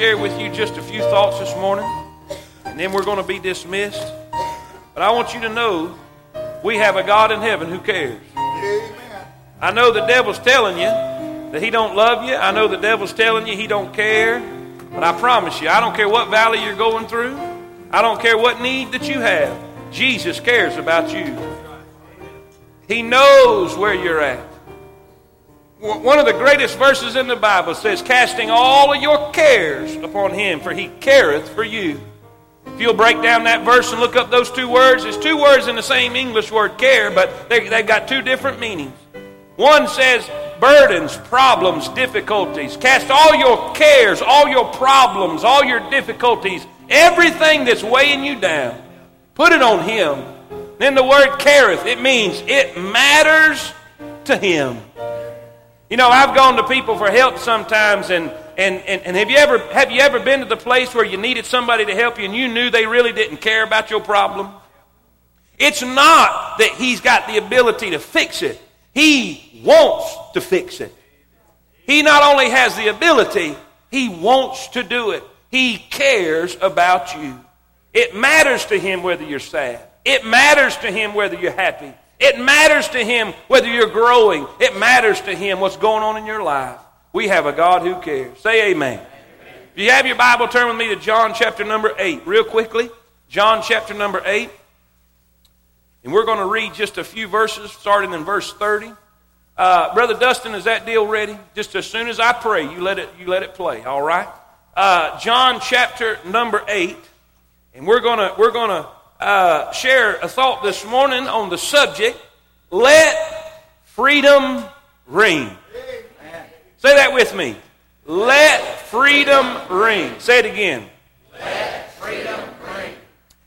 [0.00, 1.84] share with you just a few thoughts this morning,
[2.64, 4.00] and then we're going to be dismissed.
[4.94, 5.94] But I want you to know
[6.64, 8.18] we have a God in heaven who cares.
[9.60, 10.88] I know the devil's telling you
[11.52, 12.34] that he don't love you.
[12.34, 14.40] I know the devil's telling you he don't care.
[14.90, 17.36] But I promise you, I don't care what valley you're going through.
[17.90, 19.54] I don't care what need that you have.
[19.92, 21.36] Jesus cares about you.
[22.88, 24.49] He knows where you're at.
[25.80, 30.34] One of the greatest verses in the Bible says, Casting all of your cares upon
[30.34, 31.98] him, for he careth for you.
[32.66, 35.68] If you'll break down that verse and look up those two words, it's two words
[35.68, 38.92] in the same English word care, but they, they've got two different meanings.
[39.56, 40.28] One says
[40.60, 42.76] burdens, problems, difficulties.
[42.76, 48.78] Cast all your cares, all your problems, all your difficulties, everything that's weighing you down.
[49.34, 50.24] Put it on Him.
[50.78, 53.72] Then the word careth, it means it matters
[54.26, 54.78] to Him.
[55.90, 59.36] You know, I've gone to people for help sometimes, and, and, and, and have, you
[59.36, 62.26] ever, have you ever been to the place where you needed somebody to help you
[62.26, 64.50] and you knew they really didn't care about your problem?
[65.58, 68.62] It's not that he's got the ability to fix it,
[68.94, 70.94] he wants to fix it.
[71.86, 73.56] He not only has the ability,
[73.90, 75.24] he wants to do it.
[75.50, 77.36] He cares about you.
[77.92, 79.80] It matters to him whether you're sad.
[80.04, 81.92] It matters to him whether you're happy.
[82.20, 84.46] It matters to him whether you're growing.
[84.60, 86.78] It matters to him what's going on in your life.
[87.14, 88.38] We have a God who cares.
[88.40, 88.98] Say amen.
[88.98, 89.08] amen.
[89.74, 92.90] If you have your Bible, turn with me to John chapter number 8, real quickly.
[93.28, 94.50] John chapter number 8.
[96.04, 98.92] And we're going to read just a few verses, starting in verse 30.
[99.56, 101.38] Uh, Brother Dustin, is that deal ready?
[101.54, 104.28] Just as soon as I pray, you let it, you let it play, all right?
[104.76, 106.96] Uh, John chapter number 8.
[107.74, 108.88] And we're going to we're gonna
[109.20, 112.18] uh, share a thought this morning on the subject
[112.70, 113.16] let
[113.84, 114.64] freedom
[115.08, 115.50] ring.
[116.78, 117.56] Say that with me.
[118.06, 120.18] Let freedom ring.
[120.20, 120.88] Say it again.
[121.32, 122.40] Let freedom
[122.74, 122.94] ring.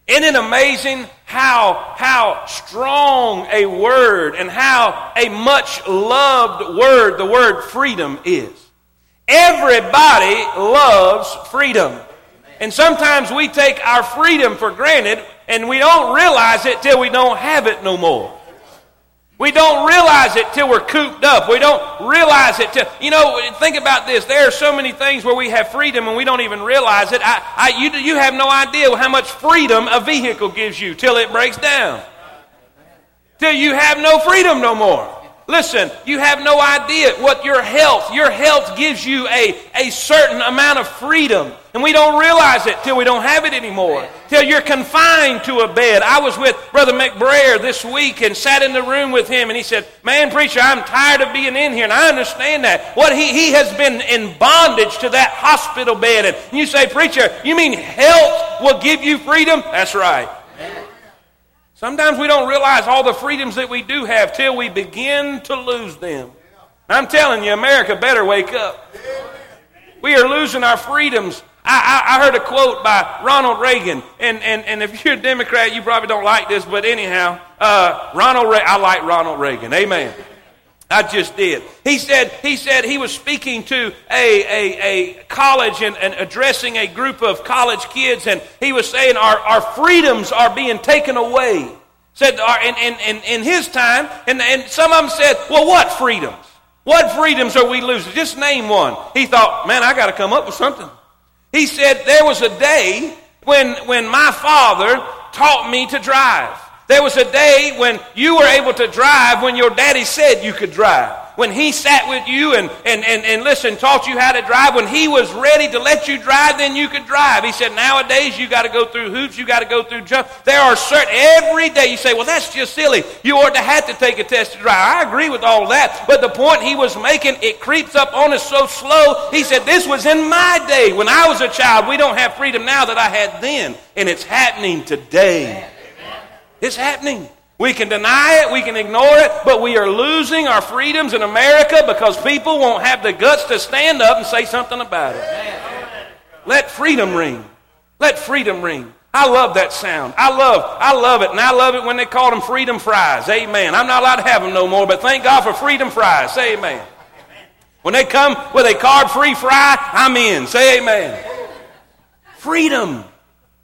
[0.08, 7.26] Isn't it amazing how, how strong a word and how a much loved word the
[7.26, 8.52] word freedom is?
[9.28, 11.97] Everybody loves freedom.
[12.59, 17.09] And sometimes we take our freedom for granted and we don't realize it till we
[17.09, 18.40] don't have it no more.
[19.40, 21.50] We don't realize it till we're cooped up.
[21.50, 24.26] We don't realize it till, you know, think about this.
[24.26, 27.22] There are so many things where we have freedom and we don't even realize it.
[27.24, 31.18] I, I, you, you have no idea how much freedom a vehicle gives you till
[31.18, 32.02] it breaks down.
[33.40, 35.22] Till you have no freedom no more.
[35.48, 40.42] Listen, you have no idea what your health, your health gives you a, a certain
[40.42, 41.52] amount of freedom.
[41.74, 44.08] And we don't realize it till we don't have it anymore.
[44.30, 46.02] Till you're confined to a bed.
[46.02, 49.58] I was with Brother McBrayer this week and sat in the room with him and
[49.58, 51.84] he said, Man, preacher, I'm tired of being in here.
[51.84, 52.96] And I understand that.
[52.96, 56.26] What he, he has been in bondage to that hospital bed.
[56.26, 59.62] And you say, Preacher, you mean health will give you freedom?
[59.62, 60.30] That's right.
[61.75, 65.56] Sometimes we don't realize all the freedoms that we do have till we begin to
[65.56, 66.31] lose them.
[66.88, 68.95] I'm telling you, America better wake up.
[70.01, 71.41] We are losing our freedoms.
[71.66, 75.22] I, I, I heard a quote by Ronald Reagan, and, and, and if you're a
[75.22, 79.73] Democrat, you probably don't like this, but anyhow, uh, Ronald Re- I like Ronald Reagan.
[79.73, 80.13] Amen.
[80.94, 81.64] I just did.
[81.84, 86.78] He said he said he was speaking to a, a, a college and, and, addressing
[86.78, 91.18] a group of college kids, and he was saying our, our freedoms are being taken
[91.18, 91.70] away.
[92.14, 95.92] Said in, in, in, in his time, and, and some of them said, Well, what
[95.94, 96.46] freedoms?
[96.84, 98.14] What freedoms are we losing?
[98.14, 98.96] Just name one.
[99.16, 100.88] He thought, Man, I got to come up with something.
[101.52, 106.59] He said, There was a day when, when my father taught me to drive.
[106.88, 110.54] There was a day when you were able to drive when your daddy said you
[110.54, 111.20] could drive.
[111.36, 114.76] When he sat with you and, and, and, and listen, taught you how to drive,
[114.76, 117.44] when he was ready to let you drive, then you could drive.
[117.44, 120.28] He said, nowadays you got to go through hoops, you got to go through jump.
[120.44, 123.04] There are certain, every day you say, well, that's just silly.
[123.24, 124.78] You ought to have to take a test to drive.
[124.78, 126.06] I agree with all that.
[126.06, 129.30] But the point he was making, it creeps up on us so slow.
[129.32, 130.94] He said, this was in my day.
[130.94, 133.76] When I was a child, we don't have freedom now that I had then.
[133.96, 135.68] And it's happening today.
[136.64, 137.28] It's happening.
[137.60, 141.22] We can deny it, we can ignore it, but we are losing our freedoms in
[141.22, 146.10] America because people won't have the guts to stand up and say something about it.
[146.46, 147.44] Let freedom ring.
[148.00, 148.94] Let freedom ring.
[149.14, 150.14] I love that sound.
[150.18, 153.28] I love, I love it, and I love it when they call them freedom fries.
[153.28, 153.76] Amen.
[153.76, 156.34] I'm not allowed to have them no more, but thank God for freedom fries.
[156.34, 156.82] Say amen.
[157.82, 160.48] When they come with a carb-free fry, I'm in.
[160.48, 161.22] Say amen.
[162.38, 163.04] Freedom.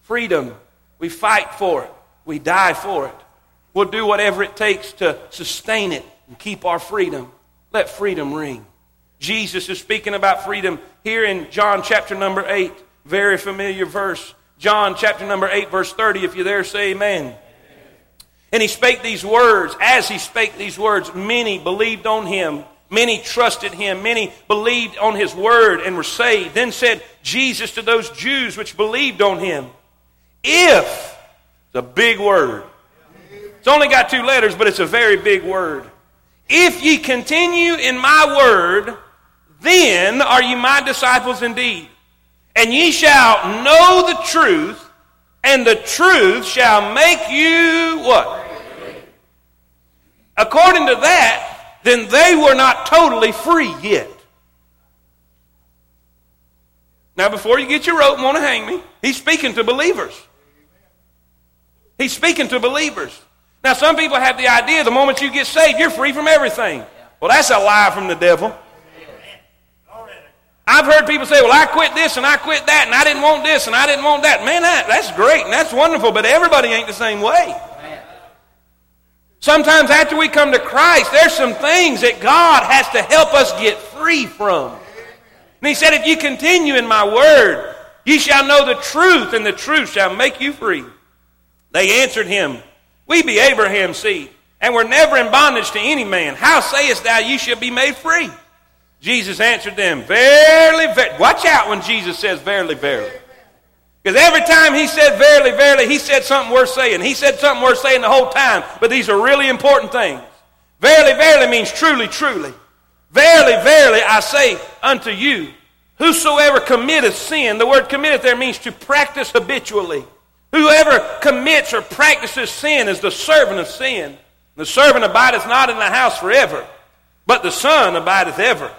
[0.01, 0.53] Freedom.
[0.99, 1.91] We fight for it.
[2.29, 3.15] We die for it.
[3.73, 7.31] We'll do whatever it takes to sustain it and keep our freedom.
[7.73, 8.67] Let freedom ring.
[9.17, 12.71] Jesus is speaking about freedom here in John chapter number 8.
[13.03, 14.35] Very familiar verse.
[14.59, 16.23] John chapter number 8, verse 30.
[16.23, 17.23] If you're there, say amen.
[17.23, 17.35] amen.
[18.51, 19.75] And he spake these words.
[19.81, 22.63] As he spake these words, many believed on him.
[22.91, 24.03] Many trusted him.
[24.03, 26.53] Many believed on his word and were saved.
[26.53, 29.65] Then said Jesus to those Jews which believed on him,
[30.43, 31.15] If,
[31.69, 32.63] it's a big word.
[33.31, 35.83] It's only got two letters, but it's a very big word.
[36.47, 38.97] If ye continue in my word,
[39.61, 41.87] then are ye my disciples indeed.
[42.55, 44.83] And ye shall know the truth,
[45.43, 48.47] and the truth shall make you what?
[50.35, 54.09] According to that, then they were not totally free yet.
[57.15, 60.13] Now, before you get your rope and want to hang me, he's speaking to believers.
[61.99, 63.19] He's speaking to believers.
[63.63, 66.81] Now, some people have the idea the moment you get saved, you're free from everything.
[67.19, 68.55] Well, that's a lie from the devil.
[70.65, 73.23] I've heard people say, well, I quit this and I quit that and I didn't
[73.23, 74.45] want this and I didn't want that.
[74.45, 77.55] Man, that, that's great and that's wonderful, but everybody ain't the same way.
[79.39, 83.51] Sometimes after we come to Christ, there's some things that God has to help us
[83.59, 84.77] get free from.
[85.61, 87.75] And he said, if you continue in my word,
[88.05, 90.85] you shall know the truth and the truth shall make you free.
[91.71, 92.57] They answered him,
[93.09, 94.29] we be Abraham's seed,
[94.61, 96.35] and were never in bondage to any man.
[96.35, 98.29] How sayest thou you shall be made free?
[99.01, 101.19] Jesus answered them, Verily, verily.
[101.19, 103.11] Watch out when Jesus says, Verily, verily.
[104.03, 107.01] Because every time he said, Verily, verily, he said something worth saying.
[107.01, 110.21] He said something worth saying the whole time, but these are really important things.
[110.79, 112.53] Verily, verily means truly, truly.
[113.09, 115.51] Verily, verily, I say unto you,
[115.97, 120.05] whosoever committeth sin, the word committeth there means to practice habitually.
[120.51, 124.17] Whoever commits or practices sin is the servant of sin.
[124.55, 126.65] The servant abideth not in the house forever,
[127.25, 128.71] but the Son abideth ever.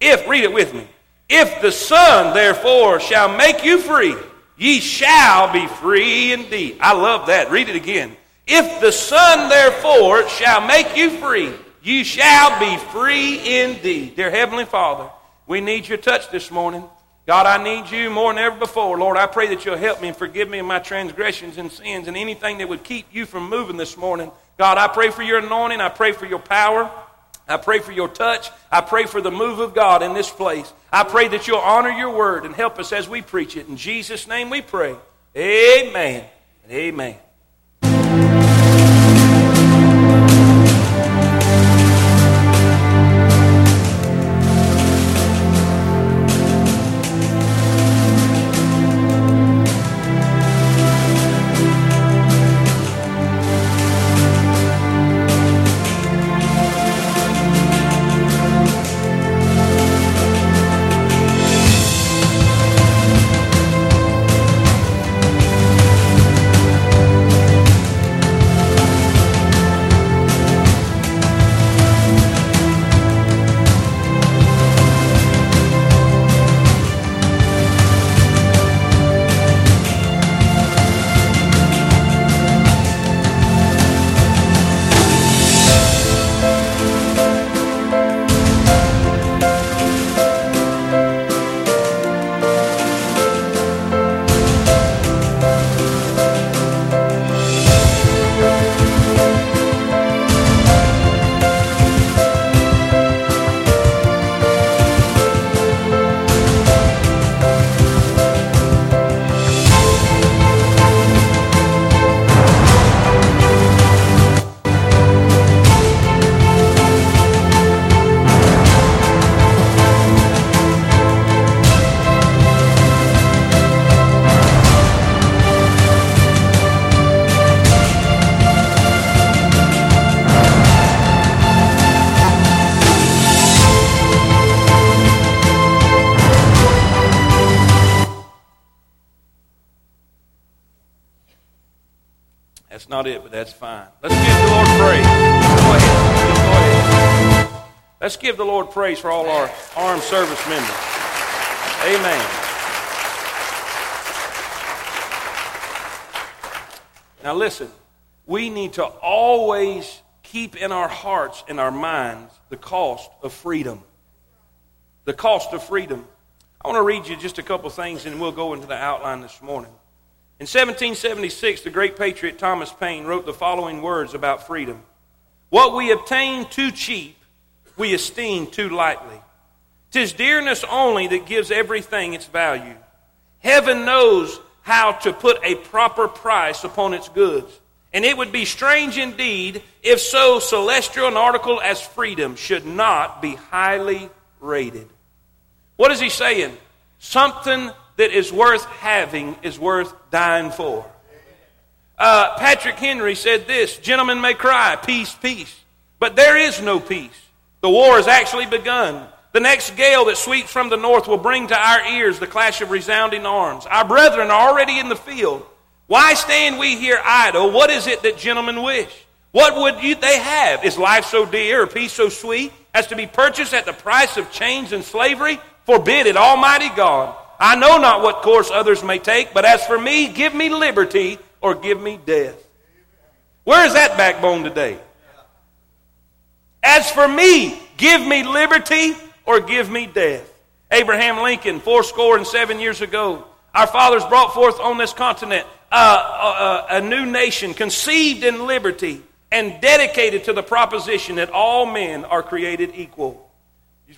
[0.00, 0.86] If, read it with me,
[1.28, 4.14] if the Son therefore shall make you free,
[4.56, 6.78] ye shall be free indeed.
[6.80, 7.50] I love that.
[7.50, 8.16] Read it again.
[8.46, 11.52] If the Son therefore shall make you free,
[11.82, 14.16] you shall be free indeed.
[14.16, 15.08] Dear Heavenly Father,
[15.46, 16.84] we need your touch this morning.
[17.30, 18.98] God, I need you more than ever before.
[18.98, 22.08] Lord, I pray that you'll help me and forgive me of my transgressions and sins
[22.08, 24.32] and anything that would keep you from moving this morning.
[24.58, 25.80] God, I pray for your anointing.
[25.80, 26.90] I pray for your power.
[27.46, 28.50] I pray for your touch.
[28.68, 30.72] I pray for the move of God in this place.
[30.92, 33.68] I pray that you'll honor your word and help us as we preach it.
[33.68, 34.96] In Jesus' name we pray.
[35.36, 36.24] Amen.
[36.68, 37.14] Amen.
[143.00, 143.86] Not it, but that's fine.
[144.02, 145.06] Let's give the Lord praise.
[145.06, 146.36] Go ahead.
[146.36, 147.64] Go ahead.
[147.98, 150.70] Let's give the Lord praise for all our armed service members.
[151.86, 152.26] Amen.
[157.24, 157.70] Now listen,
[158.26, 163.82] we need to always keep in our hearts and our minds the cost of freedom.
[165.06, 166.04] The cost of freedom.
[166.62, 169.22] I want to read you just a couple things and we'll go into the outline
[169.22, 169.72] this morning.
[170.40, 174.82] In 1776, the great patriot Thomas Paine wrote the following words about freedom
[175.50, 177.18] What we obtain too cheap,
[177.76, 179.20] we esteem too lightly.
[179.90, 182.74] Tis dearness only that gives everything its value.
[183.40, 187.60] Heaven knows how to put a proper price upon its goods.
[187.92, 193.20] And it would be strange indeed if so celestial an article as freedom should not
[193.20, 194.08] be highly
[194.40, 194.88] rated.
[195.76, 196.56] What is he saying?
[196.98, 200.86] Something that is worth having is worth dying for.
[201.98, 205.54] Uh, Patrick Henry said this Gentlemen may cry, peace, peace.
[205.98, 207.20] But there is no peace.
[207.60, 209.06] The war has actually begun.
[209.32, 212.62] The next gale that sweeps from the north will bring to our ears the clash
[212.62, 213.66] of resounding arms.
[213.66, 215.44] Our brethren are already in the field.
[215.86, 217.50] Why stand we here idle?
[217.50, 218.90] What is it that gentlemen wish?
[219.32, 220.64] What would you, they have?
[220.64, 224.16] Is life so dear or peace so sweet as to be purchased at the price
[224.16, 225.38] of chains and slavery?
[225.66, 227.14] Forbid it, Almighty God.
[227.40, 231.18] I know not what course others may take, but as for me, give me liberty
[231.40, 232.36] or give me death.
[233.44, 234.78] Where is that backbone today?
[236.62, 238.92] As for me, give me liberty
[239.24, 240.30] or give me death.
[240.70, 245.74] Abraham Lincoln, fourscore and seven years ago, our fathers brought forth on this continent uh,
[245.74, 249.00] uh, a new nation conceived in liberty
[249.32, 253.29] and dedicated to the proposition that all men are created equal.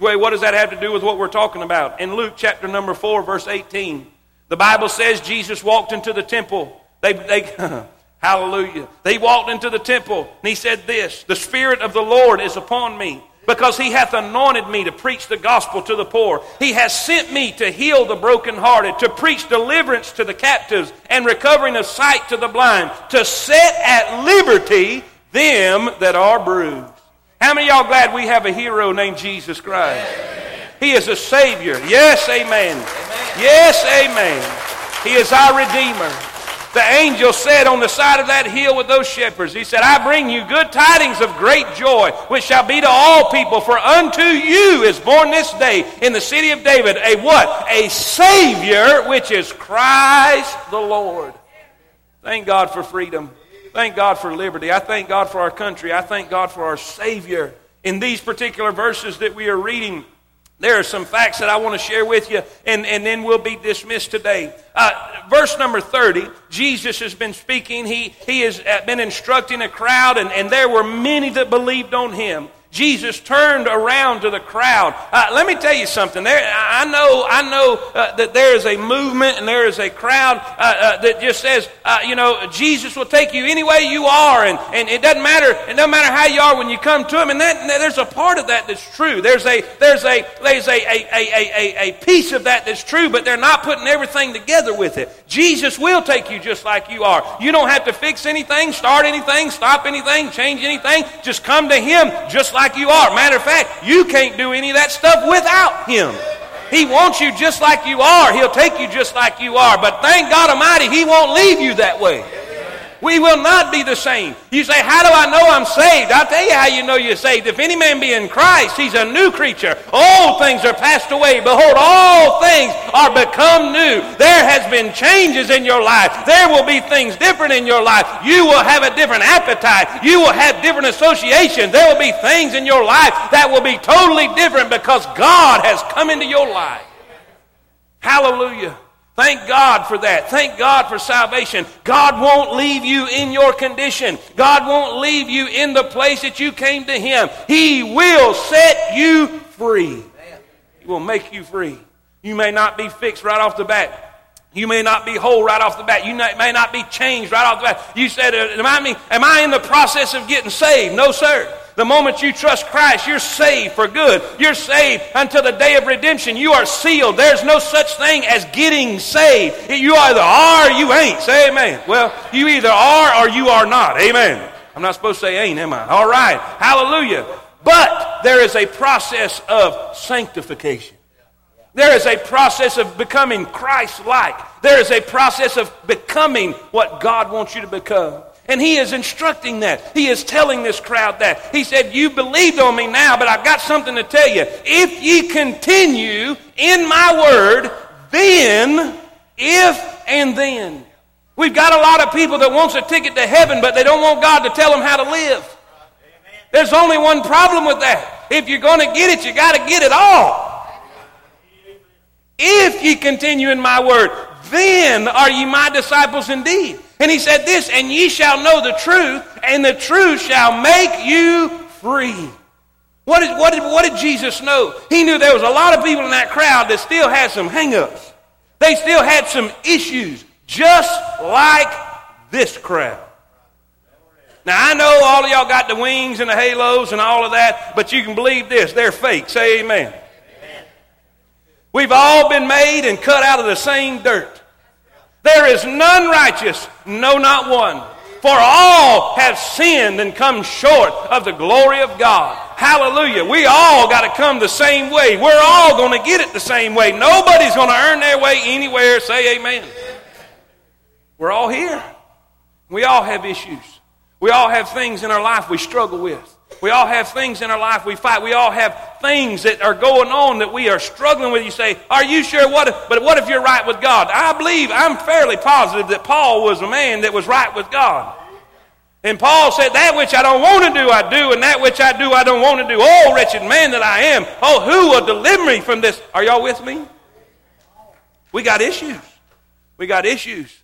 [0.00, 2.00] Wait, what does that have to do with what we're talking about?
[2.00, 4.06] In Luke chapter number 4, verse 18,
[4.48, 6.80] the Bible says Jesus walked into the temple.
[7.00, 7.84] They, they
[8.18, 8.88] hallelujah.
[9.02, 12.56] They walked into the temple and he said this The Spirit of the Lord is
[12.56, 16.44] upon me because he hath anointed me to preach the gospel to the poor.
[16.58, 21.26] He has sent me to heal the brokenhearted, to preach deliverance to the captives, and
[21.26, 26.91] recovering of sight to the blind, to set at liberty them that are bruised.
[27.42, 30.08] How many y'all glad we have a hero named Jesus Christ?
[30.78, 31.74] He is a Savior.
[31.88, 32.76] Yes, amen.
[33.36, 34.38] Yes, amen.
[35.02, 36.08] He is our Redeemer.
[36.72, 40.04] The angel said on the side of that hill with those shepherds, He said, I
[40.04, 43.60] bring you good tidings of great joy, which shall be to all people.
[43.60, 47.66] For unto you is born this day in the city of David a what?
[47.68, 51.34] A Savior, which is Christ the Lord.
[52.22, 53.32] Thank God for freedom.
[53.72, 54.70] Thank God for liberty.
[54.70, 55.92] I thank God for our country.
[55.92, 57.54] I thank God for our Savior.
[57.82, 60.04] In these particular verses that we are reading,
[60.60, 63.38] there are some facts that I want to share with you, and, and then we'll
[63.38, 64.54] be dismissed today.
[64.74, 67.86] Uh, verse number 30, Jesus has been speaking.
[67.86, 71.94] He, he has uh, been instructing a crowd, and, and there were many that believed
[71.94, 72.48] on him.
[72.72, 74.94] Jesus turned around to the crowd.
[75.12, 76.24] Uh, let me tell you something.
[76.24, 79.90] There, I know, I know uh, that there is a movement and there is a
[79.90, 83.90] crowd uh, uh that just says, uh, you know, Jesus will take you any way
[83.90, 85.50] you are, and, and it doesn't matter.
[85.70, 87.28] It doesn't matter how you are when you come to Him.
[87.28, 89.20] And that, there's a part of that that's true.
[89.20, 93.10] There's a there's a there's a a, a, a, a piece of that that's true,
[93.10, 95.10] but they're not putting everything together with it.
[95.26, 97.22] Jesus will take you just like you are.
[97.38, 101.04] You don't have to fix anything, start anything, stop anything, change anything.
[101.22, 103.12] Just come to Him just like like you are.
[103.12, 106.14] Matter of fact, you can't do any of that stuff without Him.
[106.70, 108.32] He wants you just like you are.
[108.32, 109.76] He'll take you just like you are.
[109.78, 112.24] But thank God Almighty, He won't leave you that way.
[113.02, 114.36] We will not be the same.
[114.52, 116.12] You say, How do I know I'm saved?
[116.12, 117.48] I'll tell you how you know you're saved.
[117.48, 119.76] If any man be in Christ, he's a new creature.
[119.92, 121.40] All things are passed away.
[121.40, 124.06] Behold, all things are become new.
[124.22, 126.14] There has been changes in your life.
[126.26, 128.06] There will be things different in your life.
[128.24, 130.04] You will have a different appetite.
[130.04, 131.72] You will have different associations.
[131.72, 135.82] There will be things in your life that will be totally different because God has
[135.90, 136.86] come into your life.
[137.98, 138.78] Hallelujah.
[139.14, 140.30] Thank God for that.
[140.30, 141.66] Thank God for salvation.
[141.84, 144.18] God won't leave you in your condition.
[144.36, 147.28] God won't leave you in the place that you came to Him.
[147.46, 150.02] He will set you free.
[150.80, 151.78] He will make you free.
[152.22, 154.08] You may not be fixed right off the bat.
[154.54, 156.06] You may not be whole right off the bat.
[156.06, 157.96] You may not be changed right off the bat.
[157.96, 160.94] You said, am I, am I in the process of getting saved?
[160.94, 161.58] No, sir.
[161.74, 164.22] The moment you trust Christ, you're saved for good.
[164.38, 166.36] You're saved until the day of redemption.
[166.36, 167.16] You are sealed.
[167.16, 169.70] There's no such thing as getting saved.
[169.70, 171.20] You either are or you ain't.
[171.20, 171.82] Say amen.
[171.88, 173.98] Well, you either are or you are not.
[174.00, 174.52] Amen.
[174.76, 175.86] I'm not supposed to say ain't, am I?
[175.86, 176.38] All right.
[176.58, 177.26] Hallelujah.
[177.64, 180.96] But there is a process of sanctification.
[181.74, 184.34] There is a process of becoming Christ like.
[184.60, 188.22] There is a process of becoming what God wants you to become.
[188.48, 189.92] And he is instructing that.
[189.94, 191.54] He is telling this crowd that.
[191.54, 194.44] He said, You believed on me now, but I've got something to tell you.
[194.64, 197.70] If ye continue in my word,
[198.10, 198.98] then,
[199.38, 200.84] if and then.
[201.36, 204.02] We've got a lot of people that wants a ticket to heaven, but they don't
[204.02, 205.56] want God to tell them how to live.
[206.52, 208.26] There's only one problem with that.
[208.30, 210.52] If you're going to get it, you got to get it all.
[212.38, 214.10] If ye continue in my word,
[214.50, 216.78] then are ye my disciples indeed.
[217.00, 221.04] And he said this, and ye shall know the truth, and the truth shall make
[221.04, 221.48] you
[221.80, 222.28] free.
[223.04, 224.78] What did, what, did, what did Jesus know?
[224.88, 227.48] He knew there was a lot of people in that crowd that still had some
[227.48, 228.12] hangups.
[228.60, 231.72] They still had some issues, just like
[232.30, 233.02] this crowd.
[234.44, 237.32] Now, I know all of y'all got the wings and the halos and all of
[237.32, 238.72] that, but you can believe this.
[238.72, 239.28] They're fake.
[239.28, 239.88] Say amen.
[239.88, 240.64] amen.
[241.72, 244.31] We've all been made and cut out of the same dirt.
[245.22, 247.82] There is none righteous, no, not one.
[248.22, 252.36] For all have sinned and come short of the glory of God.
[252.56, 253.24] Hallelujah.
[253.24, 255.16] We all got to come the same way.
[255.16, 256.92] We're all going to get it the same way.
[256.92, 259.00] Nobody's going to earn their way anywhere.
[259.00, 259.64] Say amen.
[261.18, 261.82] We're all here.
[262.68, 263.80] We all have issues.
[264.20, 266.36] We all have things in our life we struggle with.
[266.62, 268.22] We all have things in our life we fight.
[268.22, 271.44] We all have things that are going on that we are struggling with.
[271.44, 272.48] You say, Are you sure?
[272.48, 274.08] What if, but what if you're right with God?
[274.12, 278.16] I believe, I'm fairly positive that Paul was a man that was right with God.
[279.02, 281.80] And Paul said, That which I don't want to do, I do, and that which
[281.80, 282.78] I do, I don't want to do.
[282.80, 284.24] Oh, wretched man that I am.
[284.40, 286.00] Oh, who will deliver me from this?
[286.14, 286.84] Are y'all with me?
[288.30, 289.00] We got issues.
[289.78, 290.56] We got issues.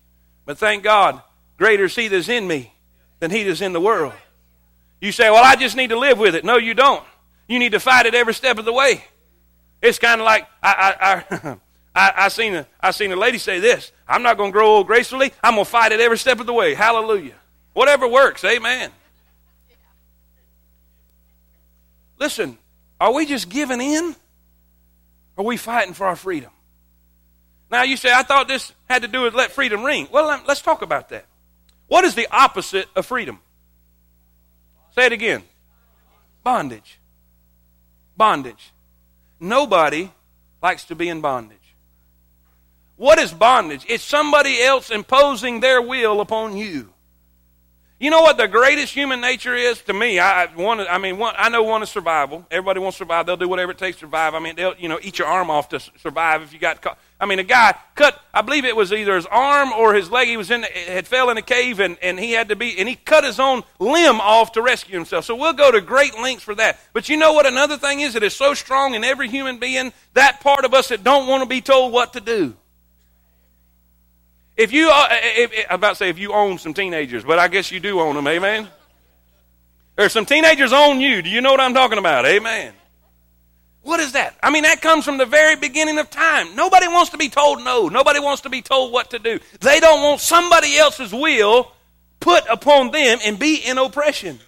[0.47, 1.21] But thank God,
[1.57, 2.73] greater is he that's in me
[3.19, 4.13] than he that's in the world.
[5.01, 6.45] You say, Well, I just need to live with it.
[6.45, 7.05] No, you don't.
[7.47, 9.05] You need to fight it every step of the way.
[9.81, 11.57] It's kind of like I, I, I,
[11.95, 14.67] I, I, seen a, I seen a lady say this I'm not going to grow
[14.67, 15.33] old gracefully.
[15.43, 16.75] I'm going to fight it every step of the way.
[16.75, 17.35] Hallelujah.
[17.73, 18.45] Whatever works.
[18.45, 18.91] Amen.
[22.19, 22.59] Listen,
[23.01, 24.17] are we just giving in?
[25.37, 26.51] Or are we fighting for our freedom?
[27.71, 30.09] Now, you say, I thought this had to do with let freedom ring.
[30.11, 31.27] Well, um, let's talk about that.
[31.87, 33.41] What is the opposite of freedom?
[34.99, 35.45] Say it again.
[36.43, 36.99] Bondage.
[38.17, 38.73] Bondage.
[39.39, 40.11] Nobody
[40.61, 41.57] likes to be in bondage.
[42.97, 43.87] What is bondage?
[43.89, 46.93] It's somebody else imposing their will upon you.
[48.01, 50.19] You know what the greatest human nature is to me?
[50.19, 50.81] I want.
[50.81, 52.45] I mean, one, I know one is survival.
[52.51, 53.27] Everybody wants to survive.
[53.27, 54.35] They'll do whatever it takes to survive.
[54.35, 56.99] I mean, they'll you know eat your arm off to survive if you got caught.
[57.21, 58.21] I mean, a guy cut.
[58.33, 60.29] I believe it was either his arm or his leg.
[60.29, 62.89] He was in, had fell in a cave, and, and he had to be, and
[62.89, 65.25] he cut his own limb off to rescue himself.
[65.25, 66.79] So we'll go to great lengths for that.
[66.93, 67.45] But you know what?
[67.45, 70.89] Another thing is, it is so strong in every human being that part of us
[70.89, 72.55] that don't want to be told what to do.
[74.57, 77.39] If you, uh, if, if, I'm about to say if you own some teenagers, but
[77.39, 78.69] I guess you do own them, amen?
[79.97, 81.23] There's some teenagers own you.
[81.23, 82.27] Do you know what I'm talking about?
[82.27, 82.73] Amen.
[83.89, 84.37] What is that?
[84.43, 86.55] I mean, that comes from the very beginning of time.
[86.55, 87.89] Nobody wants to be told no.
[87.89, 89.41] Nobody wants to be told what to do.
[89.61, 91.73] They don't want somebody else's will
[92.21, 94.41] put upon them and be in oppression.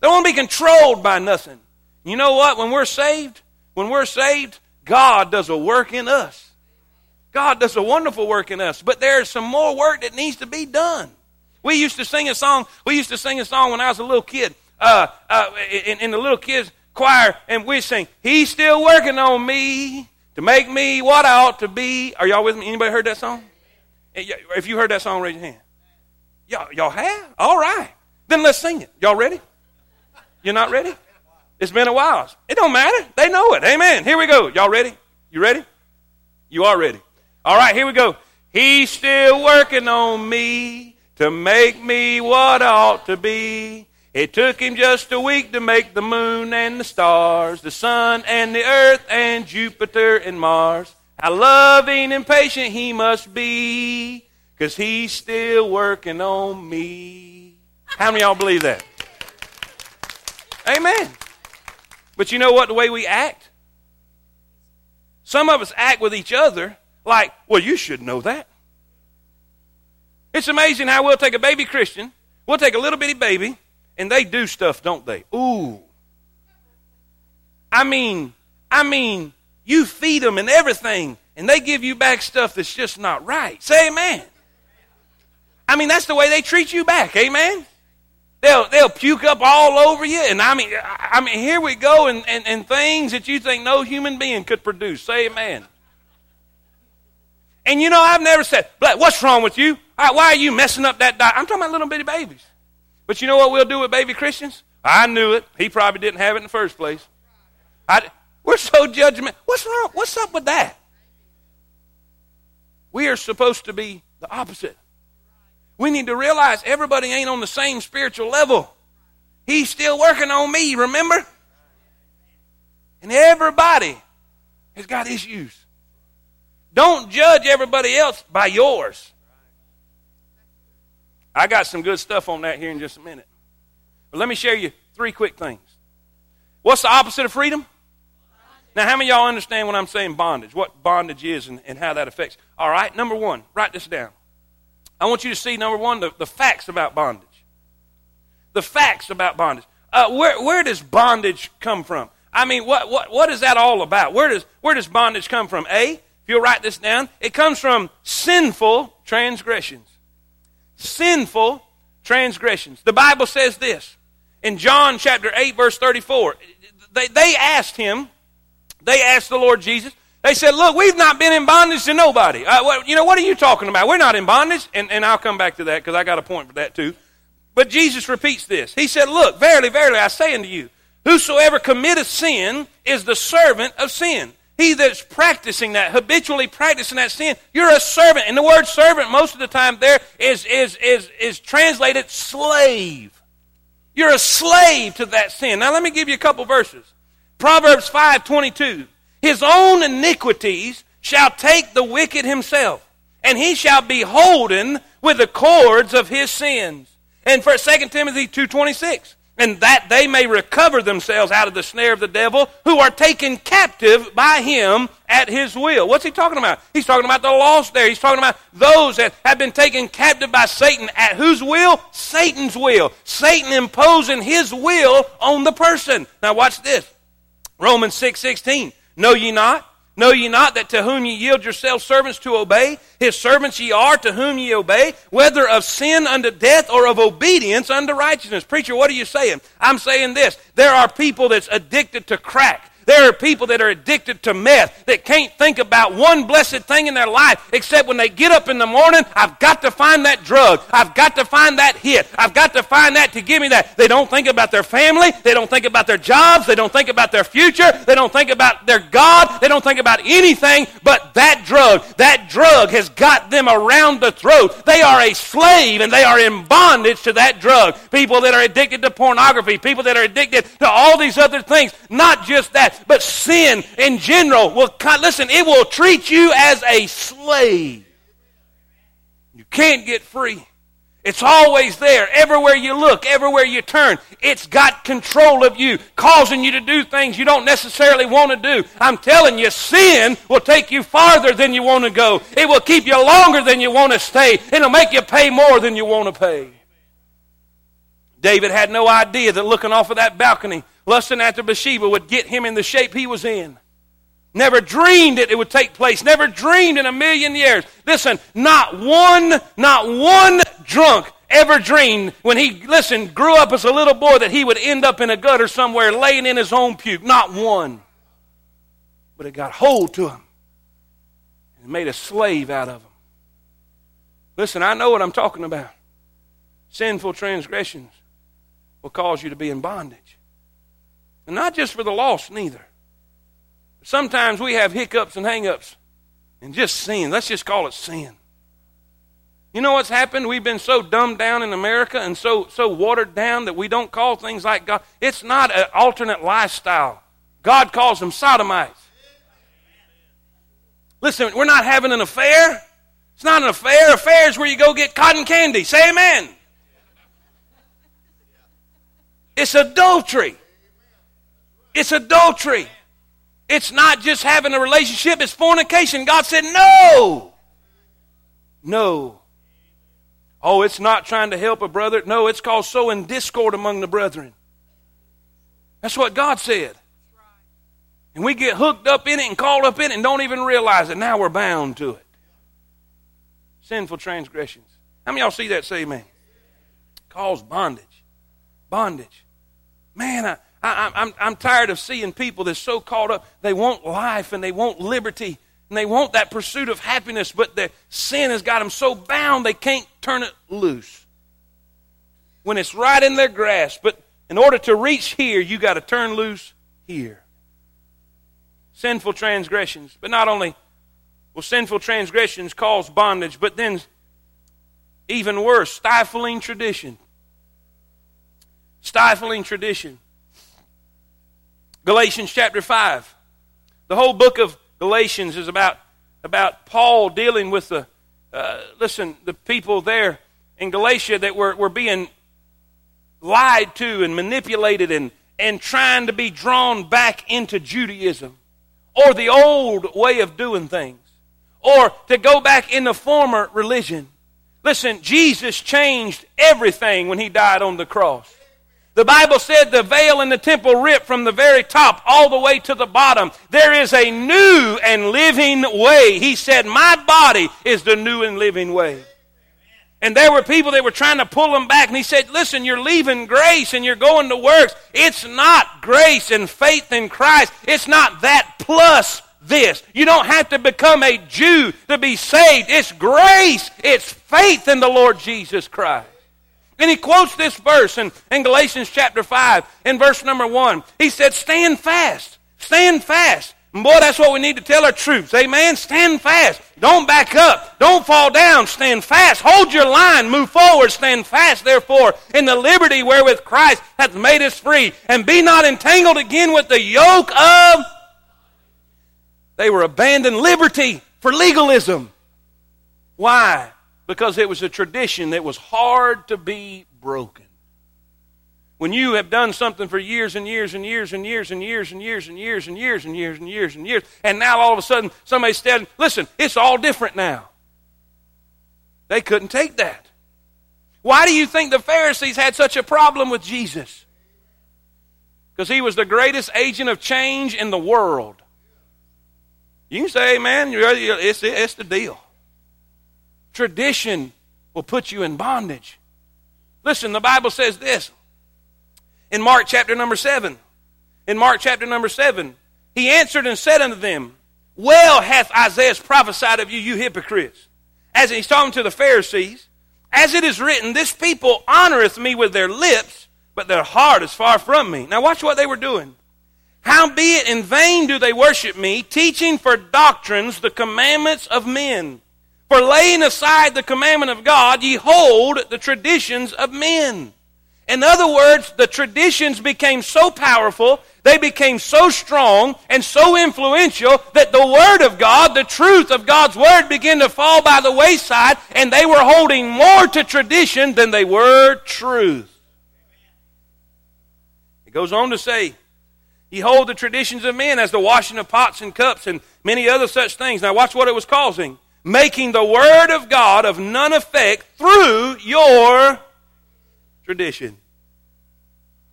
[0.00, 1.60] They want to be controlled by nothing.
[2.02, 2.58] You know what?
[2.58, 3.40] When we're saved,
[3.74, 6.50] when we're saved, God does a work in us.
[7.30, 10.46] God does a wonderful work in us, but there's some more work that needs to
[10.46, 11.08] be done.
[11.62, 12.66] We used to sing a song.
[12.84, 15.50] We used to sing a song when I was a little kid, uh, uh,
[16.00, 21.00] the little kids choir, and we sing, "He's still working on me to make me
[21.00, 22.66] what I ought to be." Are y'all with me?
[22.66, 23.42] Anybody heard that song?
[24.14, 24.24] Eh,
[24.56, 25.60] if you heard that song, raise your hand.
[26.48, 27.34] Y'all, y'all have?
[27.38, 27.90] All right.
[28.26, 28.90] Then let's sing it.
[29.00, 29.40] Y'all ready?
[30.42, 30.94] You're not ready?
[31.58, 32.30] It's been a while.
[32.48, 33.06] It don't matter.
[33.16, 33.64] They know it.
[33.64, 34.04] Amen.
[34.04, 34.48] Here we go.
[34.48, 34.92] Y'all ready?
[35.30, 35.64] You ready?
[36.48, 37.00] You are ready.
[37.44, 38.16] All right, here we go.
[38.50, 43.87] He's still working on me to make me what I ought to be.
[44.18, 48.24] It took him just a week to make the moon and the stars, the sun
[48.26, 50.92] and the earth and Jupiter and Mars.
[51.20, 54.26] How loving and patient he must be,
[54.56, 57.58] because he's still working on me.
[57.84, 58.84] How many y'all believe that?
[60.66, 61.10] Amen.
[62.16, 62.66] But you know what?
[62.66, 63.50] The way we act?
[65.22, 68.48] Some of us act with each other like, well, you should know that.
[70.34, 72.10] It's amazing how we'll take a baby Christian,
[72.48, 73.56] we'll take a little bitty baby,
[73.98, 75.24] and they do stuff, don't they?
[75.34, 75.80] Ooh.
[77.70, 78.32] I mean,
[78.70, 79.32] I mean,
[79.64, 83.62] you feed them and everything, and they give you back stuff that's just not right.
[83.62, 84.22] Say amen.
[85.68, 87.14] I mean, that's the way they treat you back.
[87.14, 87.66] Amen.
[88.40, 90.18] They'll, they'll puke up all over you.
[90.18, 93.64] And I mean, I mean, here we go and, and, and things that you think
[93.64, 95.02] no human being could produce.
[95.02, 95.66] Say amen.
[97.66, 99.76] And you know, I've never said, Black, what's wrong with you?
[99.96, 101.34] Why are you messing up that diet?
[101.36, 102.44] I'm talking about little bitty babies.
[103.08, 104.62] But you know what we'll do with baby Christians?
[104.84, 105.44] I knew it.
[105.56, 107.04] He probably didn't have it in the first place.
[107.88, 108.06] I,
[108.44, 109.34] we're so judgmental.
[109.46, 109.88] What's wrong?
[109.94, 110.78] What's up with that?
[112.92, 114.76] We are supposed to be the opposite.
[115.78, 118.70] We need to realize everybody ain't on the same spiritual level.
[119.46, 121.26] He's still working on me, remember?
[123.00, 123.96] And everybody
[124.74, 125.56] has got issues.
[126.74, 129.12] Don't judge everybody else by yours.
[131.38, 133.26] I got some good stuff on that here in just a minute.
[134.10, 135.60] But let me share you three quick things.
[136.62, 137.64] What's the opposite of freedom?
[138.74, 140.54] Now, how many of y'all understand when I'm saying bondage?
[140.54, 142.36] What bondage is and, and how that affects?
[142.58, 144.10] All right, number one, write this down.
[145.00, 147.26] I want you to see, number one, the, the facts about bondage.
[148.52, 149.64] The facts about bondage.
[149.92, 152.10] Uh, where, where does bondage come from?
[152.32, 154.12] I mean, what, what, what is that all about?
[154.12, 155.66] Where does, where does bondage come from?
[155.70, 159.88] A, if you'll write this down, it comes from sinful transgressions.
[160.78, 161.62] Sinful
[162.04, 162.80] transgressions.
[162.82, 163.96] The Bible says this
[164.42, 166.36] in John chapter 8, verse 34.
[166.92, 168.08] They, they asked him,
[168.82, 172.44] they asked the Lord Jesus, they said, Look, we've not been in bondage to nobody.
[172.44, 173.86] Uh, what, you know, what are you talking about?
[173.88, 174.68] We're not in bondage.
[174.74, 176.94] And, and I'll come back to that because I got a point for that too.
[177.54, 178.74] But Jesus repeats this.
[178.74, 180.70] He said, Look, verily, verily, I say unto you,
[181.04, 184.32] whosoever committeth sin is the servant of sin.
[184.58, 188.26] He that's practicing that, habitually practicing that sin, you're a servant.
[188.26, 193.12] And the word servant, most of the time, there is, is, is, is translated slave.
[193.94, 195.60] You're a slave to that sin.
[195.60, 196.84] Now, let me give you a couple verses.
[197.38, 198.86] Proverbs 5 22.
[199.22, 202.84] His own iniquities shall take the wicked himself,
[203.22, 206.88] and he shall be holden with the cords of his sins.
[207.24, 211.92] And for 2 Timothy 2.26, and that they may recover themselves out of the snare
[211.92, 215.88] of the devil, who are taken captive by him at his will.
[215.88, 216.60] What's he talking about?
[216.72, 217.88] He's talking about the lost there.
[217.88, 220.90] He's talking about those that have been taken captive by Satan.
[220.96, 221.80] At whose will?
[221.92, 222.92] Satan's will.
[223.04, 226.06] Satan imposing his will on the person.
[226.22, 226.92] Now watch this.
[227.58, 228.72] Romans 6 16.
[228.96, 229.64] Know ye not?
[229.98, 233.72] Know ye not that to whom ye yield yourselves servants to obey, his servants ye
[233.72, 238.44] are to whom ye obey, whether of sin unto death or of obedience unto righteousness?
[238.44, 239.40] Preacher, what are you saying?
[239.60, 240.38] I'm saying this.
[240.54, 242.67] There are people that's addicted to crack.
[242.88, 246.86] There are people that are addicted to meth that can't think about one blessed thing
[246.86, 250.06] in their life except when they get up in the morning, I've got to find
[250.06, 250.62] that drug.
[250.70, 252.08] I've got to find that hit.
[252.16, 253.76] I've got to find that to give me that.
[253.76, 255.10] They don't think about their family.
[255.22, 256.46] They don't think about their jobs.
[256.46, 257.70] They don't think about their future.
[257.86, 259.38] They don't think about their God.
[259.42, 261.84] They don't think about anything but that drug.
[261.98, 264.64] That drug has got them around the throat.
[264.64, 267.76] They are a slave and they are in bondage to that drug.
[267.90, 271.74] People that are addicted to pornography, people that are addicted to all these other things.
[271.90, 276.86] Not just that, but sin in general will, listen, it will treat you as a
[276.86, 277.84] slave.
[279.34, 280.44] You can't get free.
[281.04, 282.08] It's always there.
[282.12, 286.84] Everywhere you look, everywhere you turn, it's got control of you, causing you to do
[286.84, 288.68] things you don't necessarily want to do.
[288.80, 292.20] I'm telling you, sin will take you farther than you want to go.
[292.36, 294.38] It will keep you longer than you want to stay.
[294.52, 296.50] It'll make you pay more than you want to pay.
[298.20, 302.26] David had no idea that looking off of that balcony lusting after Bathsheba would get
[302.26, 303.58] him in the shape he was in.
[304.34, 306.02] Never dreamed it, it would take place.
[306.02, 307.64] Never dreamed in a million years.
[307.86, 313.72] Listen, not one, not one drunk ever dreamed when he, listen, grew up as a
[313.72, 316.76] little boy that he would end up in a gutter somewhere laying in his own
[316.76, 317.02] puke.
[317.02, 317.82] Not one.
[319.16, 320.22] But it got hold to him
[321.62, 322.90] and made a slave out of him.
[324.36, 325.70] Listen, I know what I'm talking about.
[326.70, 327.90] Sinful transgressions
[328.82, 330.07] will cause you to be in bondage.
[331.28, 332.64] And not just for the lost, neither.
[333.82, 335.76] Sometimes we have hiccups and hangups
[336.40, 337.10] and just sin.
[337.10, 338.16] Let's just call it sin.
[339.52, 340.26] You know what's happened?
[340.26, 343.90] We've been so dumbed down in America and so, so watered down that we don't
[343.90, 344.80] call things like God.
[345.02, 347.02] It's not an alternate lifestyle.
[347.42, 348.80] God calls them sodomites.
[351.02, 352.62] Listen, we're not having an affair.
[353.16, 353.92] It's not an affair.
[353.92, 355.64] Affair is where you go get cotton candy.
[355.64, 356.30] Say amen.
[359.36, 360.38] It's adultery.
[361.78, 362.66] It's adultery.
[363.48, 366.04] It's not just having a relationship, it's fornication.
[366.04, 367.32] God said, no.
[368.62, 369.20] No.
[370.42, 372.02] Oh, it's not trying to help a brother.
[372.04, 374.34] No, it's called sowing discord among the brethren.
[375.80, 376.76] That's what God said.
[378.14, 380.40] And we get hooked up in it and caught up in it and don't even
[380.40, 380.98] realize it.
[380.98, 382.06] Now we're bound to it.
[383.62, 384.66] Sinful transgressions.
[385.06, 385.64] How many y'all see that?
[385.64, 386.04] Say amen.
[387.08, 387.84] Cause bondage.
[388.68, 389.24] Bondage.
[389.94, 393.26] Man, I, I, I'm, I'm tired of seeing people that's so caught up.
[393.42, 397.54] They want life and they want liberty and they want that pursuit of happiness, but
[397.54, 401.06] the sin has got them so bound they can't turn it loose.
[402.42, 405.80] When it's right in their grasp, but in order to reach here, you got to
[405.80, 406.54] turn loose
[406.86, 407.22] here.
[408.72, 410.54] Sinful transgressions, but not only
[411.34, 413.80] will sinful transgressions cause bondage, but then
[415.08, 416.98] even worse, stifling tradition.
[418.80, 419.98] Stifling tradition.
[421.88, 423.14] Galatians chapter 5.
[423.86, 425.78] The whole book of Galatians is about,
[426.22, 427.86] about Paul dealing with the,
[428.30, 430.18] uh, listen, the people there
[430.58, 432.08] in Galatia that were, were being
[433.22, 438.36] lied to and manipulated and, and trying to be drawn back into Judaism
[438.94, 441.00] or the old way of doing things
[441.60, 444.08] or to go back in the former religion.
[444.62, 448.37] Listen, Jesus changed everything when he died on the cross.
[448.98, 452.40] The Bible said the veil in the temple ripped from the very top all the
[452.40, 453.30] way to the bottom.
[453.48, 456.18] There is a new and living way.
[456.18, 459.04] He said, My body is the new and living way.
[460.02, 461.86] And there were people that were trying to pull him back.
[461.86, 464.74] And he said, Listen, you're leaving grace and you're going to works.
[464.92, 467.52] It's not grace and faith in Christ.
[467.68, 469.80] It's not that plus this.
[469.94, 472.68] You don't have to become a Jew to be saved.
[472.68, 476.08] It's grace, it's faith in the Lord Jesus Christ.
[476.78, 480.82] And he quotes this verse in, in Galatians chapter 5, in verse number 1.
[480.98, 482.38] He said, Stand fast.
[482.58, 483.54] Stand fast.
[483.74, 485.34] And boy, that's what we need to tell our troops.
[485.34, 485.76] Amen.
[485.76, 486.62] Stand fast.
[486.80, 487.78] Don't back up.
[487.78, 488.66] Don't fall down.
[488.66, 489.42] Stand fast.
[489.44, 490.30] Hold your line.
[490.30, 490.90] Move forward.
[490.90, 494.92] Stand fast, therefore, in the liberty wherewith Christ hath made us free.
[495.06, 497.84] And be not entangled again with the yoke of.
[499.56, 502.10] They were abandoning liberty for legalism.
[503.16, 503.72] Why?
[504.08, 507.44] Because it was a tradition that was hard to be broken.
[508.78, 511.92] When you have done something for years and years and years and years and years
[511.92, 514.72] and years and years and years and years and years and years, and now all
[514.72, 517.50] of a sudden somebody said, listen, it's all different now.
[519.08, 520.06] They couldn't take that.
[521.02, 524.06] Why do you think the Pharisees had such a problem with Jesus?
[525.54, 528.36] Because he was the greatest agent of change in the world.
[529.90, 532.18] You can say, man, it's, it's the deal.
[533.58, 534.32] Tradition
[534.72, 535.98] will put you in bondage.
[536.84, 538.12] Listen, the Bible says this
[539.32, 540.56] in Mark chapter number 7.
[541.26, 542.54] In Mark chapter number 7,
[542.94, 544.36] he answered and said unto them,
[544.76, 547.66] Well hath Isaiah prophesied of you, you hypocrites.
[548.14, 549.66] As he's talking to the Pharisees,
[550.12, 554.32] as it is written, This people honoreth me with their lips, but their heart is
[554.32, 555.08] far from me.
[555.08, 556.14] Now, watch what they were doing.
[556.82, 562.20] Howbeit in vain do they worship me, teaching for doctrines the commandments of men.
[562.68, 567.32] For laying aside the commandment of God, ye hold the traditions of men.
[567.88, 574.22] In other words, the traditions became so powerful, they became so strong and so influential
[574.34, 577.92] that the Word of God, the truth of God's Word, began to fall by the
[577.92, 582.54] wayside, and they were holding more to tradition than they were truth.
[584.84, 585.74] It goes on to say,
[586.50, 589.88] Ye hold the traditions of men as the washing of pots and cups and many
[589.88, 590.62] other such things.
[590.62, 591.78] Now, watch what it was causing
[592.08, 596.18] making the Word of God of none effect through your
[597.24, 597.76] tradition.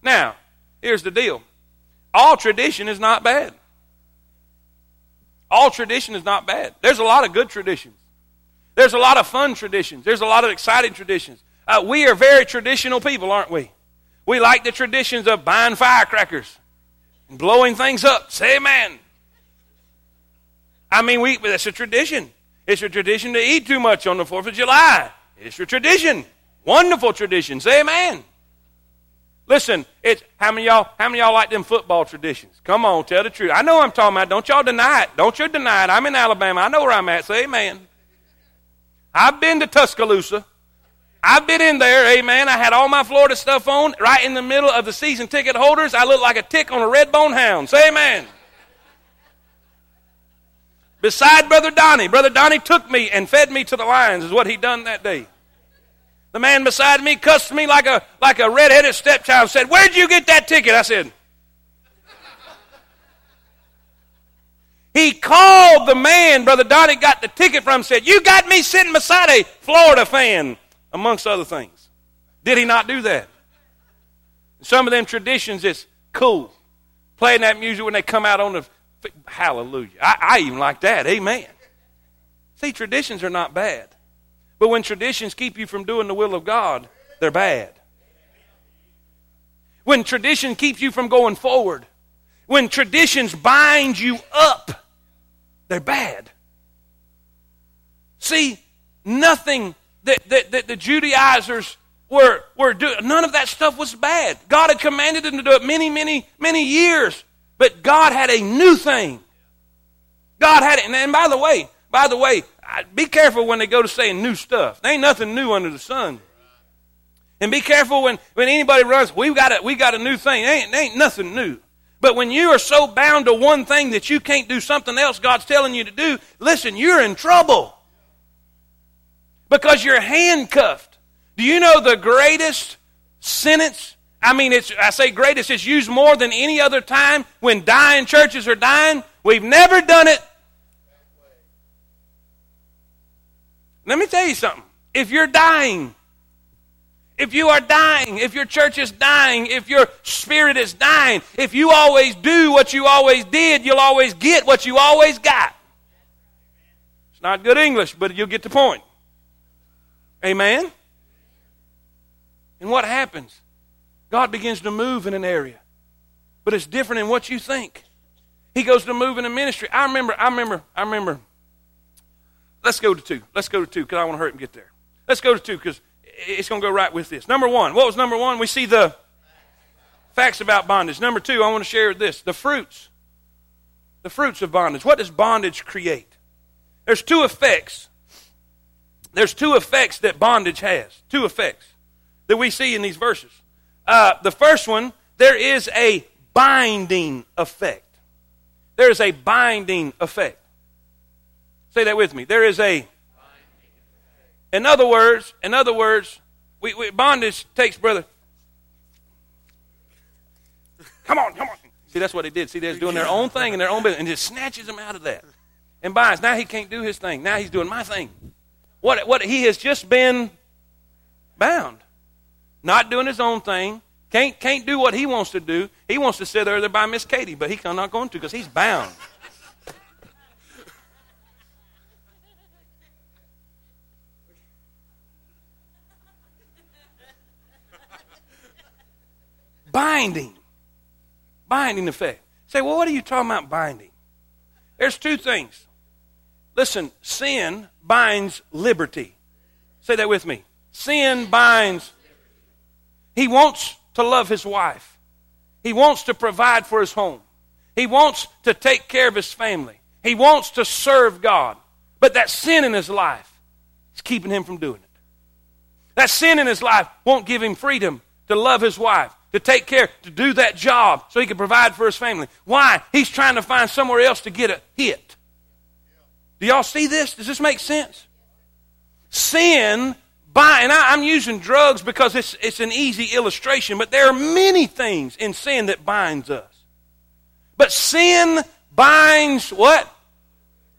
[0.02, 0.36] Now,
[0.82, 1.42] here's the deal
[2.14, 3.54] all tradition is not bad.
[5.52, 6.74] All tradition is not bad.
[6.82, 7.96] There's a lot of good traditions.
[8.74, 10.04] There's a lot of fun traditions.
[10.04, 11.42] There's a lot of exciting traditions.
[11.68, 13.72] Uh, we are very traditional people, aren't we?
[14.26, 16.58] We like the traditions of buying firecrackers
[17.30, 18.32] and blowing things up.
[18.32, 19.00] Say amen.
[20.92, 22.32] I mean, we, that's a tradition.
[22.68, 25.12] It's your tradition to eat too much on the 4th of July.
[25.38, 26.26] It's your tradition.
[26.64, 27.60] Wonderful tradition.
[27.60, 28.24] Say amen.
[29.48, 32.60] Listen, it's how many y'all how many y'all like them football traditions?
[32.64, 33.52] Come on, tell the truth.
[33.54, 34.30] I know I'm talking about.
[34.30, 35.10] Don't y'all deny it.
[35.16, 35.92] Don't you deny it.
[35.92, 36.62] I'm in Alabama.
[36.62, 37.26] I know where I'm at.
[37.26, 37.88] Say amen.
[39.14, 40.44] I've been to Tuscaloosa.
[41.22, 42.50] I've been in there, amen.
[42.50, 45.56] I had all my Florida stuff on right in the middle of the season ticket
[45.56, 45.96] holders.
[45.96, 47.70] I look like a tick on a red bone hound.
[47.70, 48.28] Say amen
[51.06, 52.08] beside Brother Donnie.
[52.08, 55.04] Brother Donnie took me and fed me to the lions, is what he done that
[55.04, 55.28] day.
[56.32, 59.52] The man beside me cussed me like a like a red-headed stepchild.
[59.52, 61.14] Said, "Where'd you get that ticket?" I said.
[64.96, 67.84] He called the man Brother Donnie got the ticket from.
[67.84, 70.58] Said, "You got me sitting beside a Florida fan,
[70.92, 71.88] amongst other things."
[72.44, 73.28] Did he not do that?
[74.64, 76.52] Some of them traditions is cool.
[77.18, 78.66] Playing that music when they come out on the
[79.26, 79.90] Hallelujah.
[80.02, 81.08] I, I even like that.
[81.08, 81.46] Amen.
[82.56, 83.90] See, traditions are not bad.
[84.60, 86.88] But when traditions keep you from doing the will of God,
[87.20, 87.74] they're bad.
[89.84, 91.86] When tradition keeps you from going forward,
[92.48, 94.86] when traditions bind you up,
[95.68, 96.32] they're bad.
[98.20, 98.60] See,
[99.04, 101.78] nothing that, that, that the Judaizers
[102.10, 104.40] were, were doing, none of that stuff was bad.
[104.48, 107.24] God had commanded them to do it many, many, many years.
[107.58, 109.20] But God had a new thing.
[110.40, 110.86] God had it.
[110.86, 112.44] And by the way, by the way,
[112.94, 114.82] be careful when they go to saying new stuff.
[114.82, 116.20] There ain't nothing new under the sun.
[117.40, 120.44] And be careful when, when anybody runs, we've got a, we got a new thing.
[120.44, 121.60] There ain't, there ain't nothing new.
[122.02, 125.20] But when you are so bound to one thing that you can't do something else
[125.20, 127.78] God's telling you to do, listen, you're in trouble.
[129.50, 130.98] Because you're handcuffed.
[131.38, 132.78] Do you know the greatest
[133.20, 133.95] sentence
[134.26, 138.08] I mean, it's, I say greatest, it's used more than any other time when dying
[138.08, 139.04] churches are dying.
[139.24, 140.20] We've never done it.
[143.86, 144.64] Let me tell you something.
[144.96, 145.94] If you're dying,
[147.20, 151.54] if you are dying, if your church is dying, if your spirit is dying, if
[151.54, 155.56] you always do what you always did, you'll always get what you always got.
[157.14, 158.82] It's not good English, but you'll get the point.
[160.26, 160.72] Amen?
[162.60, 163.40] And what happens?
[164.16, 165.60] God begins to move in an area.
[166.46, 167.84] But it's different in what you think.
[168.54, 169.68] He goes to move in a ministry.
[169.70, 171.20] I remember, I remember, I remember.
[172.64, 173.24] Let's go to two.
[173.34, 174.72] Let's go to two because I want to hurry and get there.
[175.06, 177.28] Let's go to two because it's going to go right with this.
[177.28, 177.74] Number one.
[177.74, 178.40] What was number one?
[178.40, 178.96] We see the
[180.14, 181.02] facts about bondage.
[181.02, 182.88] Number two, I want to share this the fruits.
[184.04, 184.86] The fruits of bondage.
[184.86, 186.16] What does bondage create?
[186.86, 187.90] There's two effects.
[189.12, 191.02] There's two effects that bondage has.
[191.10, 191.66] Two effects
[192.28, 193.42] that we see in these verses.
[193.88, 197.84] Uh, the first one, there is a binding effect.
[198.76, 200.40] There is a binding effect.
[201.72, 202.26] Say that with me.
[202.26, 202.88] There is a.
[204.52, 206.20] In other words, in other words,
[206.62, 208.06] we, we, bondage takes brother.
[211.04, 211.58] Come on, come on.
[211.88, 212.50] See, that's what they did.
[212.50, 214.96] See, they're doing their own thing in their own business, and just snatches them out
[214.96, 215.24] of that.
[215.82, 216.22] And binds.
[216.22, 217.22] Now he can't do his thing.
[217.22, 218.10] Now he's doing my thing.
[218.82, 220.32] What, what he has just been
[221.38, 221.78] bound
[222.66, 225.70] not doing his own thing, can't, can't do what he wants to do.
[225.88, 228.32] He wants to sit there, there by Miss Katie, but he's not going to because
[228.32, 228.92] he's bound.
[239.72, 240.34] binding.
[241.48, 242.22] Binding effect.
[242.48, 243.92] Say, well, what are you talking about binding?
[244.78, 245.66] There's two things.
[246.56, 249.16] Listen, sin binds liberty.
[249.82, 250.44] Say that with me.
[250.72, 251.92] Sin binds
[253.16, 254.98] he wants to love his wife.
[255.64, 257.22] He wants to provide for his home.
[257.76, 259.80] He wants to take care of his family.
[260.04, 261.58] He wants to serve God.
[262.00, 263.32] But that sin in his life
[263.96, 265.00] is keeping him from doing it.
[265.96, 269.66] That sin in his life won't give him freedom to love his wife, to take
[269.66, 272.28] care, to do that job so he can provide for his family.
[272.44, 272.82] Why?
[272.92, 275.16] He's trying to find somewhere else to get a hit.
[276.40, 277.16] Do y'all see this?
[277.16, 278.06] Does this make sense?
[279.10, 279.96] Sin
[280.36, 284.14] by, and I, am using drugs because it's, it's an easy illustration, but there are
[284.14, 286.52] many things in sin that binds us.
[287.56, 288.42] But sin
[288.76, 289.90] binds what?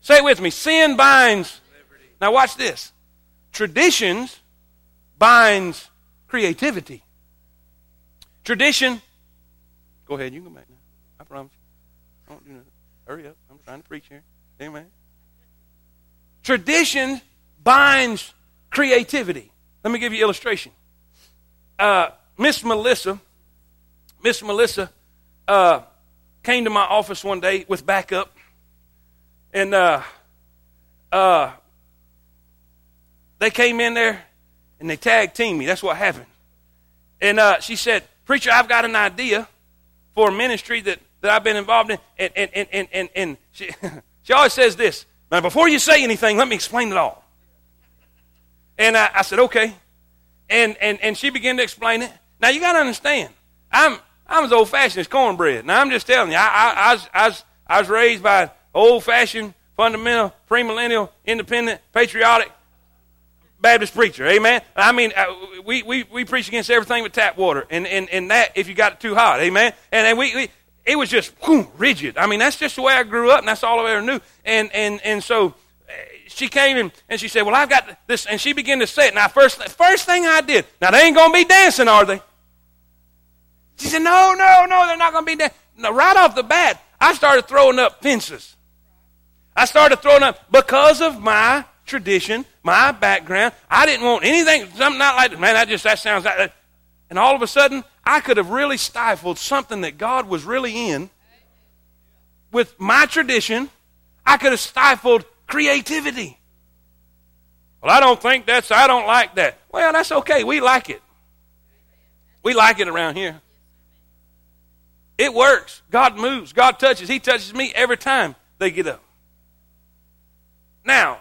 [0.02, 0.50] Say it with me.
[0.50, 1.62] Sin binds.
[1.72, 2.10] Liberty.
[2.20, 2.92] Now watch this.
[3.50, 4.38] Traditions
[5.18, 5.88] binds
[6.28, 7.02] creativity.
[8.44, 9.00] Tradition.
[10.04, 10.76] Go ahead, you can go back now.
[11.18, 11.52] I promise.
[12.28, 12.72] I won't do nothing.
[13.06, 13.36] Hurry up.
[13.50, 14.22] I'm trying to preach here.
[14.60, 14.84] Amen.
[16.42, 17.22] Tradition
[17.64, 18.34] binds
[18.76, 19.50] creativity.
[19.82, 20.70] Let me give you illustration.
[21.78, 23.18] Uh, Miss Melissa,
[24.22, 24.90] Miss Melissa
[25.48, 25.80] uh,
[26.42, 28.36] came to my office one day with backup,
[29.54, 30.02] and uh,
[31.10, 31.52] uh,
[33.38, 34.22] they came in there
[34.78, 35.64] and they tag teamed me.
[35.64, 36.26] That's what happened.
[37.18, 39.48] And uh, she said, Preacher, I've got an idea
[40.14, 41.98] for a ministry that, that I've been involved in.
[42.18, 43.70] And, and, and, and, and, and she,
[44.22, 47.25] she always says this Now, before you say anything, let me explain it all.
[48.78, 49.74] And I, I said, okay.
[50.48, 52.12] And, and, and she began to explain it.
[52.40, 53.32] Now, you got to understand,
[53.72, 55.64] I'm, I'm as old fashioned as cornbread.
[55.64, 58.50] Now, I'm just telling you, I, I, I, was, I, was, I was raised by
[58.74, 62.52] old fashioned, fundamental, premillennial, independent, patriotic
[63.58, 64.26] Baptist preacher.
[64.26, 64.60] Amen.
[64.76, 65.24] I mean, uh,
[65.64, 68.74] we, we, we preach against everything but tap water, and, and, and that if you
[68.74, 69.40] got it too hot.
[69.40, 69.72] Amen.
[69.90, 70.50] And, and we, we
[70.84, 72.16] it was just whew, rigid.
[72.16, 74.20] I mean, that's just the way I grew up, and that's all I ever knew.
[74.44, 75.54] And, and, and so
[76.36, 78.26] she came in and she said, Well, I've got this.
[78.26, 79.14] And she began to say it.
[79.14, 82.20] Now, first, first thing I did, now they ain't going to be dancing, are they?
[83.78, 85.56] She said, No, no, no, they're not going to be dancing.
[85.78, 88.54] Now, right off the bat, I started throwing up fences.
[89.56, 93.54] I started throwing up because of my tradition, my background.
[93.70, 96.54] I didn't want anything, something not like, man, that just, that sounds like that.
[97.08, 100.90] And all of a sudden, I could have really stifled something that God was really
[100.90, 101.08] in
[102.52, 103.70] with my tradition.
[104.26, 106.38] I could have stifled creativity.
[107.82, 109.58] Well, I don't think that's, I don't like that.
[109.72, 110.44] Well, that's okay.
[110.44, 111.02] We like it.
[112.42, 113.40] We like it around here.
[115.18, 115.82] It works.
[115.90, 116.52] God moves.
[116.52, 117.08] God touches.
[117.08, 119.02] He touches me every time they get up.
[120.84, 121.18] Now,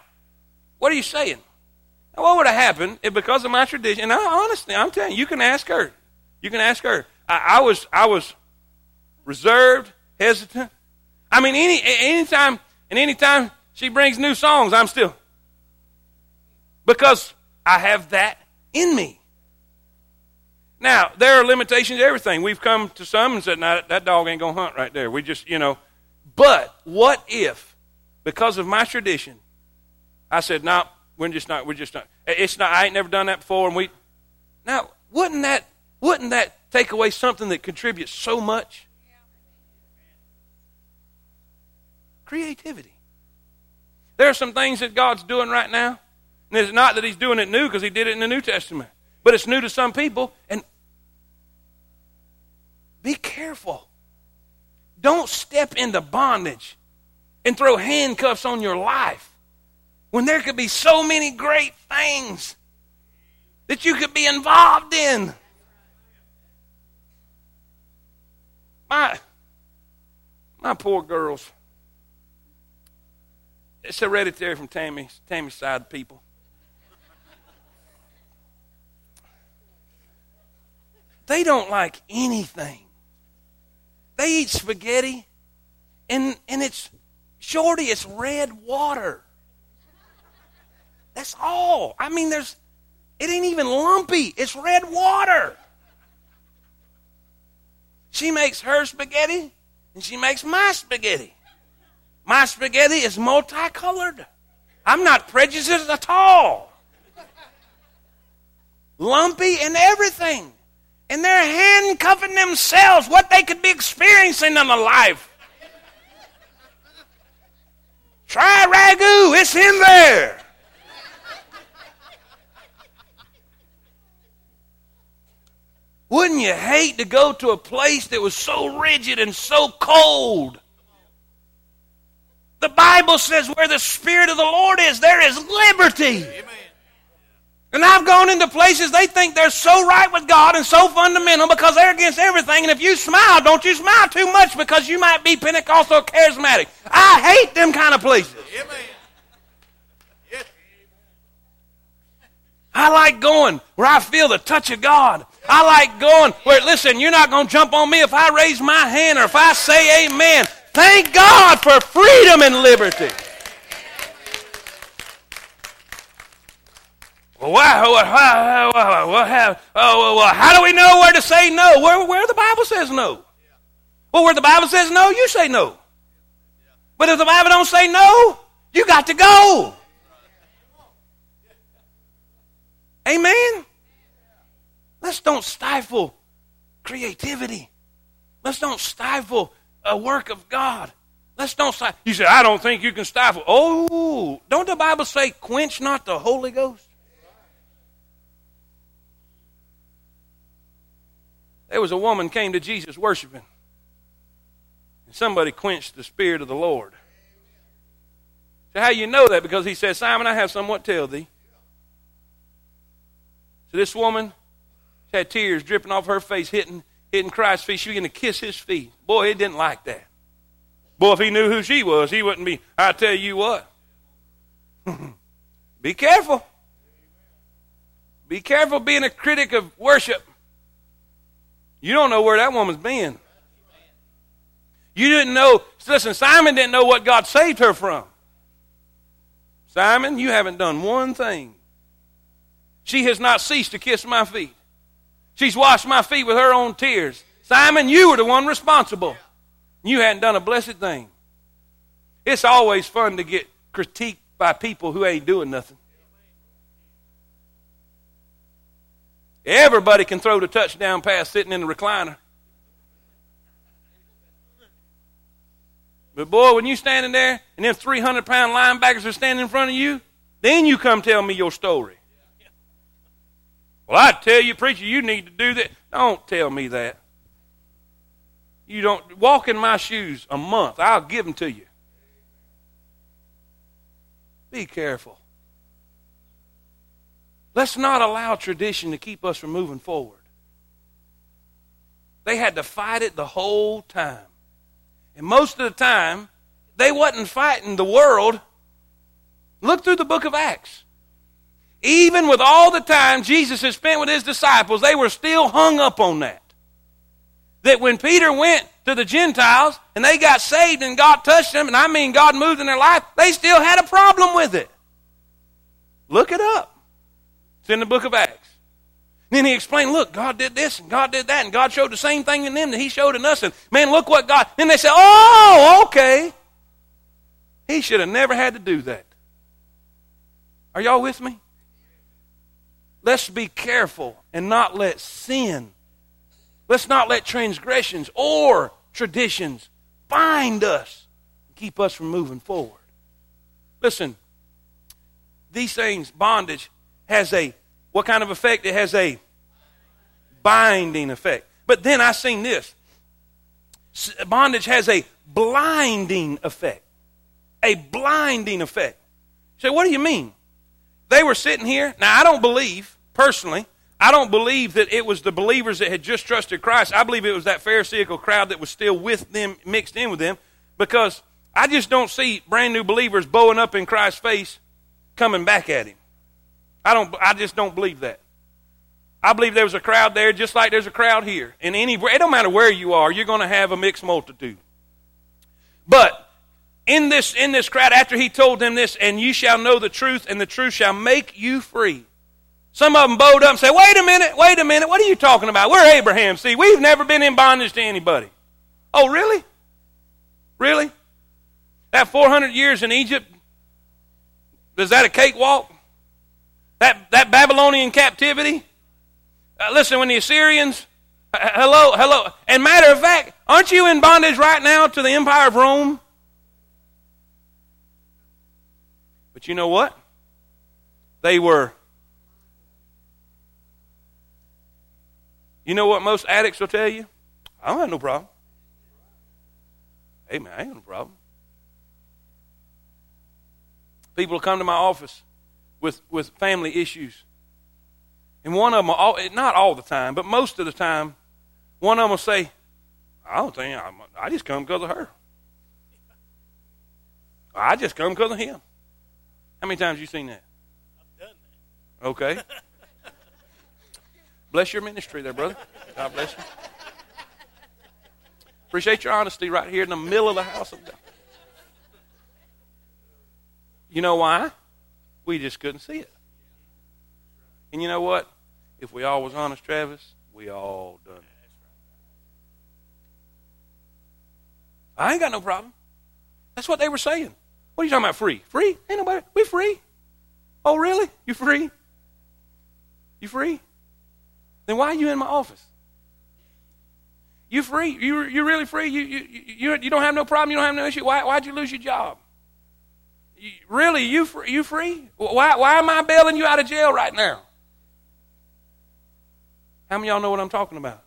[0.80, 1.38] what are you saying?
[2.16, 5.14] Now, what would have happened if, because of my tradition, and I, honestly, I'm telling
[5.14, 5.92] you, you can ask her.
[6.42, 7.06] You can ask her.
[7.28, 8.34] I, I was, I was
[9.24, 10.72] reserved, hesitant.
[11.32, 12.60] I mean, any, anytime,
[12.90, 15.16] and anytime she brings new songs, I'm still.
[16.86, 17.34] Because
[17.66, 18.38] I have that
[18.74, 19.20] in me.
[20.80, 22.42] Now, there are limitations to everything.
[22.42, 25.12] We've come to some and said, no, that dog ain't going to hunt right there.
[25.12, 25.78] We just, you know.
[26.36, 27.76] But what if,
[28.24, 29.40] because of my tradition,
[30.32, 30.86] I said, no,
[31.18, 33.68] we're just not, we're just not, it's not, I ain't never done that before.
[33.68, 33.90] And we,
[34.66, 35.68] now, wouldn't that,
[36.00, 38.88] wouldn't that take away something that contributes so much?
[42.26, 42.95] Creativity.
[44.18, 46.00] There are some things that God's doing right now.
[46.50, 48.42] And it's not that He's doing it new because He did it in the New
[48.42, 48.90] Testament,
[49.24, 50.34] but it's new to some people.
[50.50, 50.64] And
[53.04, 53.88] be careful.
[55.02, 56.78] Don't step into bondage
[57.44, 59.32] and throw handcuffs on your life
[60.12, 62.56] when there could be so many great things
[63.68, 65.34] that you could be involved in.
[68.90, 69.20] My,
[70.62, 71.52] my poor girls.
[73.88, 76.22] It's hereditary from Tammy's, Tammy's side people.
[81.28, 82.80] They don't like anything.
[84.18, 85.28] They eat spaghetti,
[86.10, 86.90] and, and it's,
[87.38, 89.22] shorty, it's red water.
[91.14, 91.96] That's all.
[92.00, 92.56] I mean, there's,
[93.20, 94.34] it ain't even lumpy.
[94.36, 95.56] It's red water.
[98.10, 99.54] She makes her spaghetti,
[99.94, 101.35] and she makes my spaghetti.
[102.26, 104.26] My spaghetti is multicolored.
[104.86, 106.72] I'm not prejudiced at all.
[108.98, 110.52] Lumpy and everything.
[111.10, 115.32] And they're handcuffing themselves what they could be experiencing in a life.
[118.28, 120.42] Try ragu, it's in there.
[126.10, 130.60] Wouldn't you hate to go to a place that was so rigid and so cold?
[132.60, 136.24] The Bible says where the Spirit of the Lord is, there is liberty.
[136.24, 136.44] Amen.
[137.74, 141.50] And I've gone into places they think they're so right with God and so fundamental
[141.50, 142.64] because they're against everything.
[142.64, 146.02] And if you smile, don't you smile too much because you might be Pentecostal or
[146.04, 146.68] charismatic.
[146.90, 148.34] I hate them kind of places.
[148.58, 148.78] Amen.
[152.74, 155.26] I like going where I feel the touch of God.
[155.48, 158.60] I like going where, listen, you're not going to jump on me if I raise
[158.60, 160.46] my hand or if I say amen.
[160.76, 163.08] Thank God for freedom and liberty.
[167.40, 167.96] Well,
[170.34, 171.80] how do we know where to say no?
[171.80, 173.24] Where, where the Bible says no.
[174.12, 175.78] Well, where the Bible says no, you say no.
[176.98, 178.38] But if the Bible don't say no,
[178.74, 179.74] you got to go.
[183.08, 183.66] Amen?
[185.02, 186.18] Let's don't stifle
[186.84, 187.70] creativity.
[188.44, 189.54] Let's don't stifle
[189.86, 190.92] a work of God.
[191.38, 192.00] Let's don't stifle.
[192.06, 193.44] You say, I don't think you can stifle.
[193.46, 196.88] Oh, don't the Bible say, quench not the Holy Ghost?
[201.70, 203.42] There was a woman came to Jesus worshiping.
[205.08, 206.94] And somebody quenched the Spirit of the Lord.
[208.74, 209.44] So how you know that?
[209.44, 211.28] Because he said, Simon, I have somewhat to tell thee.
[213.72, 214.32] So this woman
[215.14, 216.84] had tears dripping off her face, hitting,
[217.16, 217.80] hitting Christ's feet.
[217.80, 218.92] She began to kiss his feet.
[219.06, 220.06] Boy, he didn't like that.
[220.98, 222.60] Boy, if he knew who she was, he wouldn't be.
[222.78, 223.70] I tell you what.
[225.82, 226.46] be careful.
[228.28, 230.24] Be careful being a critic of worship.
[231.82, 233.20] You don't know where that woman's been.
[234.96, 235.62] You didn't know.
[235.88, 238.06] Listen, Simon didn't know what God saved her from.
[239.68, 241.54] Simon, you haven't done one thing.
[242.86, 244.55] She has not ceased to kiss my feet.
[245.36, 247.24] She's washed my feet with her own tears.
[247.44, 249.16] Simon, you were the one responsible.
[249.84, 251.10] You hadn't done a blessed thing.
[252.26, 255.78] It's always fun to get critiqued by people who ain't doing nothing.
[259.46, 262.18] Everybody can throw the touchdown pass sitting in the recliner.
[266.16, 269.70] But boy, when you standing there and them 300 pound linebackers are standing in front
[269.70, 270.02] of you,
[270.42, 271.98] then you come tell me your story.
[273.88, 275.70] Well, I tell you, preacher, you need to do that.
[275.92, 277.00] Don't tell me that.
[278.68, 280.80] You don't walk in my shoes a month.
[280.80, 281.66] I'll give them to you.
[284.50, 285.20] Be careful.
[287.54, 290.20] Let's not allow tradition to keep us from moving forward.
[292.24, 294.26] They had to fight it the whole time.
[295.16, 296.30] And most of the time,
[296.76, 298.40] they wasn't fighting the world.
[299.62, 300.85] Look through the book of Acts.
[301.86, 305.80] Even with all the time Jesus had spent with his disciples, they were still hung
[305.80, 306.42] up on that.
[307.62, 311.68] That when Peter went to the Gentiles and they got saved and God touched them,
[311.68, 314.70] and I mean God moved in their life, they still had a problem with it.
[316.10, 316.76] Look it up.
[317.62, 318.50] It's in the book of Acts.
[319.30, 321.98] Then he explained, look, God did this and God did that, and God showed the
[321.98, 323.44] same thing in them that he showed in us.
[323.44, 324.48] And man, look what God.
[324.58, 326.34] Then they said, oh, okay.
[327.68, 329.06] He should have never had to do that.
[330.74, 331.40] Are y'all with me?
[333.06, 335.72] Let's be careful and not let sin,
[336.68, 339.70] let's not let transgressions or traditions
[340.08, 341.06] bind us
[341.48, 342.82] and keep us from moving forward.
[343.80, 344.16] Listen,
[345.52, 346.72] these things, bondage,
[347.06, 347.54] has a
[347.92, 348.66] what kind of effect?
[348.66, 349.20] It has a
[350.44, 351.48] binding effect.
[351.66, 352.76] But then I seen this.
[354.28, 356.82] Bondage has a blinding effect.
[357.64, 358.98] A blinding effect.
[359.60, 360.34] Say, what do you mean?
[361.08, 361.96] They were sitting here.
[362.00, 363.66] Now, I don't believe, personally,
[364.00, 366.94] I don't believe that it was the believers that had just trusted Christ.
[366.94, 370.20] I believe it was that Pharisaical crowd that was still with them, mixed in with
[370.20, 370.38] them,
[370.78, 371.24] because
[371.56, 374.60] I just don't see brand new believers bowing up in Christ's face
[375.16, 375.96] coming back at him.
[376.84, 378.20] I don't I just don't believe that.
[379.24, 381.56] I believe there was a crowd there just like there's a crowd here.
[381.60, 384.58] In any it don't matter where you are, you're going to have a mixed multitude.
[385.88, 386.30] But
[386.86, 389.90] in this in this crowd after he told them this and you shall know the
[389.90, 392.06] truth and the truth shall make you free.
[392.76, 394.90] Some of them bowed up and said, "Wait a minute, wait a minute.
[394.90, 395.72] What are you talking about?
[395.72, 396.36] We're Abraham.
[396.36, 398.30] See, we've never been in bondage to anybody."
[398.94, 399.46] Oh, really?
[400.58, 400.92] Really?
[401.92, 403.32] That 400 years in Egypt,
[404.78, 405.72] is that a cakewalk?
[406.80, 408.62] That, that Babylonian captivity?
[409.58, 410.86] Uh, listen, when the Assyrians,
[411.34, 412.28] uh, hello, hello.
[412.46, 416.02] And matter of fact, aren't you in bondage right now to the Empire of Rome?
[419.34, 419.98] But you know what?
[421.22, 421.72] They were.
[425.66, 427.08] You know what most addicts will tell you?
[427.62, 428.30] I don't have no problem.
[430.28, 431.18] Hey, man, I ain't got no problem.
[434.16, 435.24] People will come to my office
[435.82, 437.24] with, with family issues.
[438.44, 441.16] And one of them, all, not all the time, but most of the time,
[441.80, 442.52] one of them will say,
[443.28, 445.10] I don't think, I, I just come because of her.
[447.56, 448.62] I just come because of him.
[449.62, 450.44] How many times you seen that?
[451.00, 451.36] I've done
[452.02, 452.08] that.
[452.08, 452.42] Okay.
[454.56, 455.58] bless your ministry there, brother.
[455.98, 456.42] God bless you.
[458.70, 460.96] Appreciate your honesty right here in the middle of the house of God.
[463.92, 464.52] You know why?
[465.26, 466.10] We just couldn't see it.
[467.74, 468.32] And you know what?
[468.80, 471.24] If we all was honest, Travis, we all done it.
[474.98, 475.74] I ain't got no problem.
[476.56, 477.36] That's what they were saying.
[477.76, 478.16] What are you talking about?
[478.16, 478.42] Free?
[478.48, 478.78] Free?
[478.90, 479.26] Ain't nobody.
[479.34, 479.82] We free.
[480.64, 481.10] Oh, really?
[481.26, 481.70] You free?
[483.20, 483.60] You free?
[484.66, 485.64] Then why are you in my office?
[487.50, 487.90] You free?
[487.90, 488.88] You you really free?
[488.88, 490.52] You you you you don't have no problem.
[490.52, 491.06] You don't have no issue.
[491.06, 492.18] Why why'd you lose your job?
[493.38, 494.04] You, really?
[494.04, 494.52] You free?
[494.52, 495.10] You free?
[495.18, 497.44] Why why am I bailing you out of jail right now?
[499.90, 501.04] How many y'all know what I'm talking about?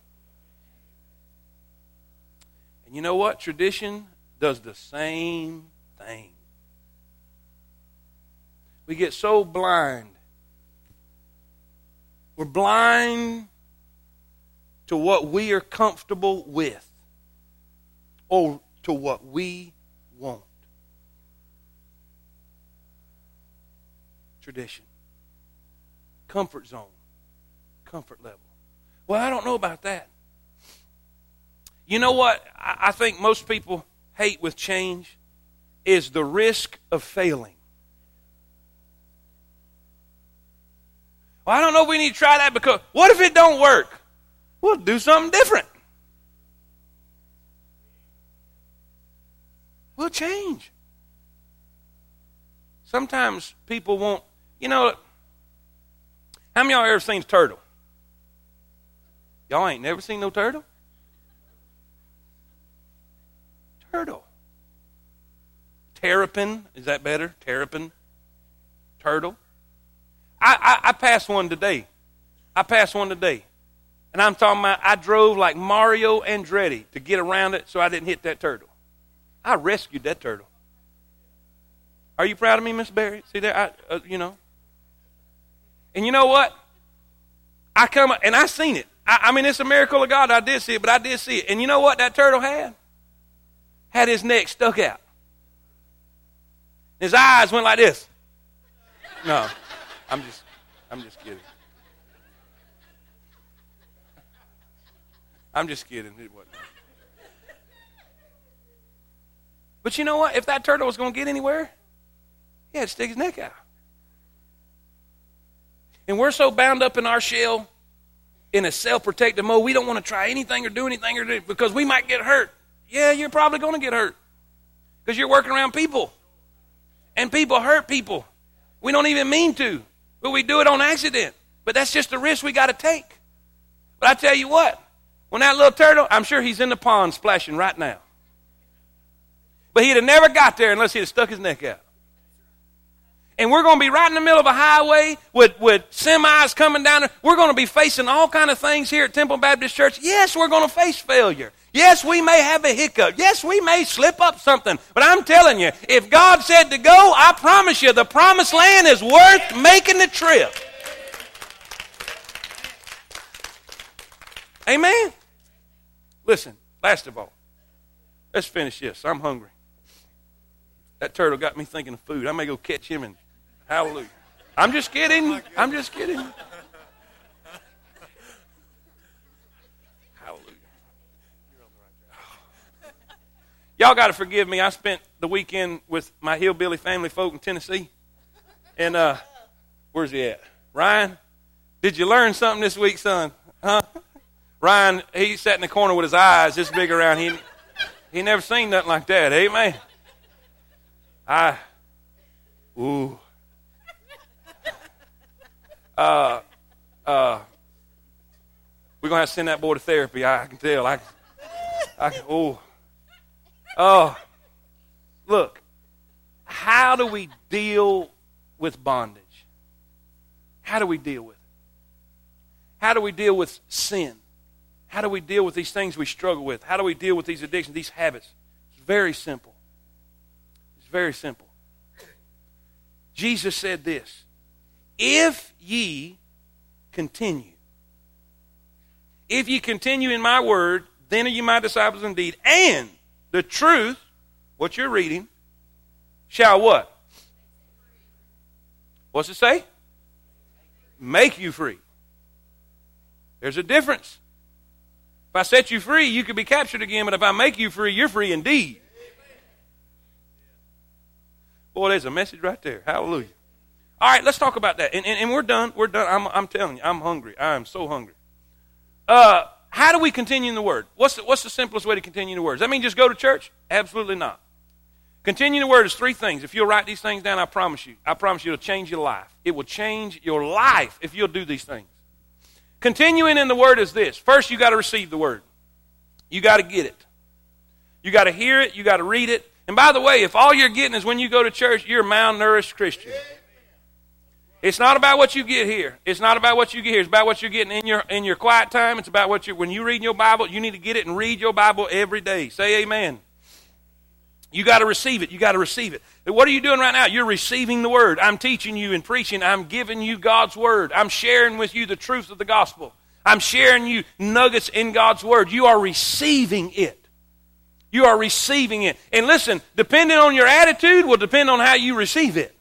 [2.85, 3.39] And you know what?
[3.39, 4.07] Tradition
[4.39, 5.65] does the same
[5.97, 6.31] thing.
[8.87, 10.09] We get so blind.
[12.39, 13.49] We're blind
[14.87, 16.89] to what we are comfortable with
[18.29, 19.73] or to what we
[20.17, 20.43] want.
[24.41, 24.85] Tradition.
[26.29, 26.85] Comfort zone.
[27.83, 28.39] Comfort level.
[29.05, 30.07] Well, I don't know about that.
[31.87, 35.17] You know what I think most people hate with change
[35.83, 37.55] is the risk of failing.
[41.49, 43.59] Well, I don't know if we need to try that because what if it don't
[43.59, 43.91] work?
[44.61, 45.65] We'll do something different.
[49.95, 50.71] We'll change.
[52.83, 54.21] Sometimes people want,
[54.59, 54.93] you know,
[56.55, 57.57] how many of y'all ever seen a turtle?
[59.49, 60.63] Y'all ain't never seen no turtle?
[63.91, 64.23] Turtle.
[65.95, 67.33] Terrapin, is that better?
[67.39, 67.91] Terrapin?
[68.99, 69.35] Turtle?
[70.41, 71.85] I, I, I passed one today.
[72.55, 73.43] I passed one today.
[74.13, 77.89] And I'm talking about I drove like Mario Andretti to get around it so I
[77.89, 78.69] didn't hit that turtle.
[79.43, 80.47] I rescued that turtle.
[82.17, 83.23] Are you proud of me, Miss Barry?
[83.31, 84.35] See there, I, uh, you know.
[85.95, 86.55] And you know what?
[87.75, 88.87] I come and I seen it.
[89.07, 90.29] I, I mean, it's a miracle of God.
[90.29, 91.45] I did see it, but I did see it.
[91.49, 92.73] And you know what that turtle had?
[93.89, 94.99] Had his neck stuck out.
[96.99, 98.07] His eyes went like this.
[99.25, 99.47] No.
[100.11, 100.43] I'm just,
[100.89, 101.39] I'm just kidding.
[105.53, 106.13] I'm just kidding.
[106.19, 106.55] It wasn't.
[109.83, 110.35] But you know what?
[110.35, 111.69] If that turtle was going to get anywhere,
[112.71, 113.53] he had to stick his neck out.
[116.07, 117.67] And we're so bound up in our shell
[118.51, 119.63] in a self protective mode.
[119.63, 122.21] We don't want to try anything or do anything or do, because we might get
[122.21, 122.51] hurt.
[122.89, 124.15] Yeah, you're probably going to get hurt
[125.05, 126.11] because you're working around people.
[127.15, 128.25] And people hurt people.
[128.81, 129.83] We don't even mean to,
[130.21, 131.35] but we do it on accident.
[131.65, 133.05] But that's just the risk we got to take.
[133.99, 134.81] But I tell you what,
[135.29, 137.99] when that little turtle, I'm sure he's in the pond splashing right now.
[139.73, 141.81] But he'd have never got there unless he'd have stuck his neck out.
[143.37, 146.53] And we're going to be right in the middle of a highway with, with semis
[146.53, 147.03] coming down.
[147.21, 149.99] We're going to be facing all kind of things here at Temple Baptist Church.
[150.01, 151.53] Yes, we're going to face failure.
[151.71, 153.15] Yes, we may have a hiccup.
[153.17, 154.77] Yes, we may slip up something.
[154.93, 158.87] But I'm telling you, if God said to go, I promise you, the promised land
[158.87, 160.51] is worth making the trip.
[164.67, 165.13] Amen?
[166.25, 167.33] Listen, last of all,
[168.33, 169.03] let's finish this.
[169.03, 169.49] I'm hungry.
[170.99, 172.27] That turtle got me thinking of food.
[172.27, 173.15] I may go catch him and
[173.67, 174.09] hallelujah.
[174.57, 175.41] I'm just kidding.
[175.55, 176.19] I'm just kidding.
[183.79, 184.59] Y'all got to forgive me.
[184.59, 187.89] I spent the weekend with my hillbilly family folk in Tennessee.
[188.77, 189.15] And uh,
[189.93, 190.41] where's he at?
[190.73, 191.17] Ryan,
[191.81, 193.31] did you learn something this week, son?
[193.63, 193.81] Huh?
[194.59, 197.19] Ryan, he sat in the corner with his eyes this big around.
[197.19, 197.31] He,
[198.11, 199.31] he never seen nothing like that.
[199.31, 199.73] Amen.
[201.25, 201.57] I,
[202.77, 203.17] ooh.
[205.97, 206.41] Uh,
[207.05, 207.39] uh,
[208.99, 210.25] we're going to have to send that boy to therapy.
[210.25, 210.85] I, can tell.
[210.85, 210.99] I,
[211.97, 212.59] I, oh.
[213.79, 214.15] Oh.
[215.25, 215.61] Look,
[216.43, 218.11] how do we deal
[218.57, 219.23] with bondage?
[220.61, 221.41] How do we deal with it?
[222.79, 224.15] How do we deal with sin?
[224.87, 226.63] How do we deal with these things we struggle with?
[226.63, 228.27] How do we deal with these addictions, these habits?
[228.73, 229.53] It's very simple.
[230.79, 231.47] It's very simple.
[233.13, 234.23] Jesus said this
[234.97, 236.17] If ye
[236.91, 237.53] continue,
[239.29, 242.35] if ye continue in my word, then are you my disciples indeed.
[242.43, 242.89] And
[243.31, 243.97] the truth,
[244.57, 245.27] what you're reading,
[246.27, 246.95] shall what?
[249.11, 249.63] What's it say?
[250.99, 251.79] Make you free.
[253.39, 254.19] There's a difference.
[255.29, 257.69] If I set you free, you could be captured again, but if I make you
[257.69, 258.81] free, you're free indeed.
[261.73, 262.81] Boy, there's a message right there.
[262.85, 263.27] Hallelujah.
[264.01, 264.93] All right, let's talk about that.
[264.93, 265.71] And, and, and we're done.
[265.75, 266.07] We're done.
[266.09, 267.37] I'm, I'm telling you, I'm hungry.
[267.37, 268.15] I am so hungry.
[269.07, 270.87] Uh, how do we continue in the Word?
[270.95, 272.55] What's the, what's the simplest way to continue in the Word?
[272.55, 273.51] Does that mean just go to church?
[273.69, 274.39] Absolutely not.
[275.23, 276.43] Continue in the Word is three things.
[276.43, 279.01] If you'll write these things down, I promise you, I promise you it'll change your
[279.01, 279.27] life.
[279.45, 281.87] It will change your life if you'll do these things.
[282.79, 284.17] Continuing in the Word is this.
[284.17, 285.41] First, you got to receive the Word.
[286.29, 287.05] You got to get it.
[288.01, 288.75] You got to hear it.
[288.75, 289.49] You got to read it.
[289.67, 292.01] And by the way, if all you're getting is when you go to church, you're
[292.01, 293.11] a malnourished Christian.
[294.61, 295.99] It's not about what you get here.
[296.05, 296.99] It's not about what you get here.
[296.99, 298.99] It's about what you're getting in your in your quiet time.
[298.99, 301.15] It's about what you when you read your Bible, you need to get it and
[301.15, 302.49] read your Bible every day.
[302.49, 303.19] Say amen.
[304.51, 305.31] You got to receive it.
[305.31, 306.01] You got to receive it.
[306.25, 307.05] What are you doing right now?
[307.05, 308.19] You're receiving the word.
[308.19, 309.43] I'm teaching you and preaching.
[309.43, 310.91] I'm giving you God's word.
[310.93, 312.93] I'm sharing with you the truth of the gospel.
[313.25, 315.51] I'm sharing you nuggets in God's word.
[315.51, 317.07] You are receiving it.
[317.91, 318.97] You are receiving it.
[319.13, 322.55] And listen, depending on your attitude will depend on how you receive it.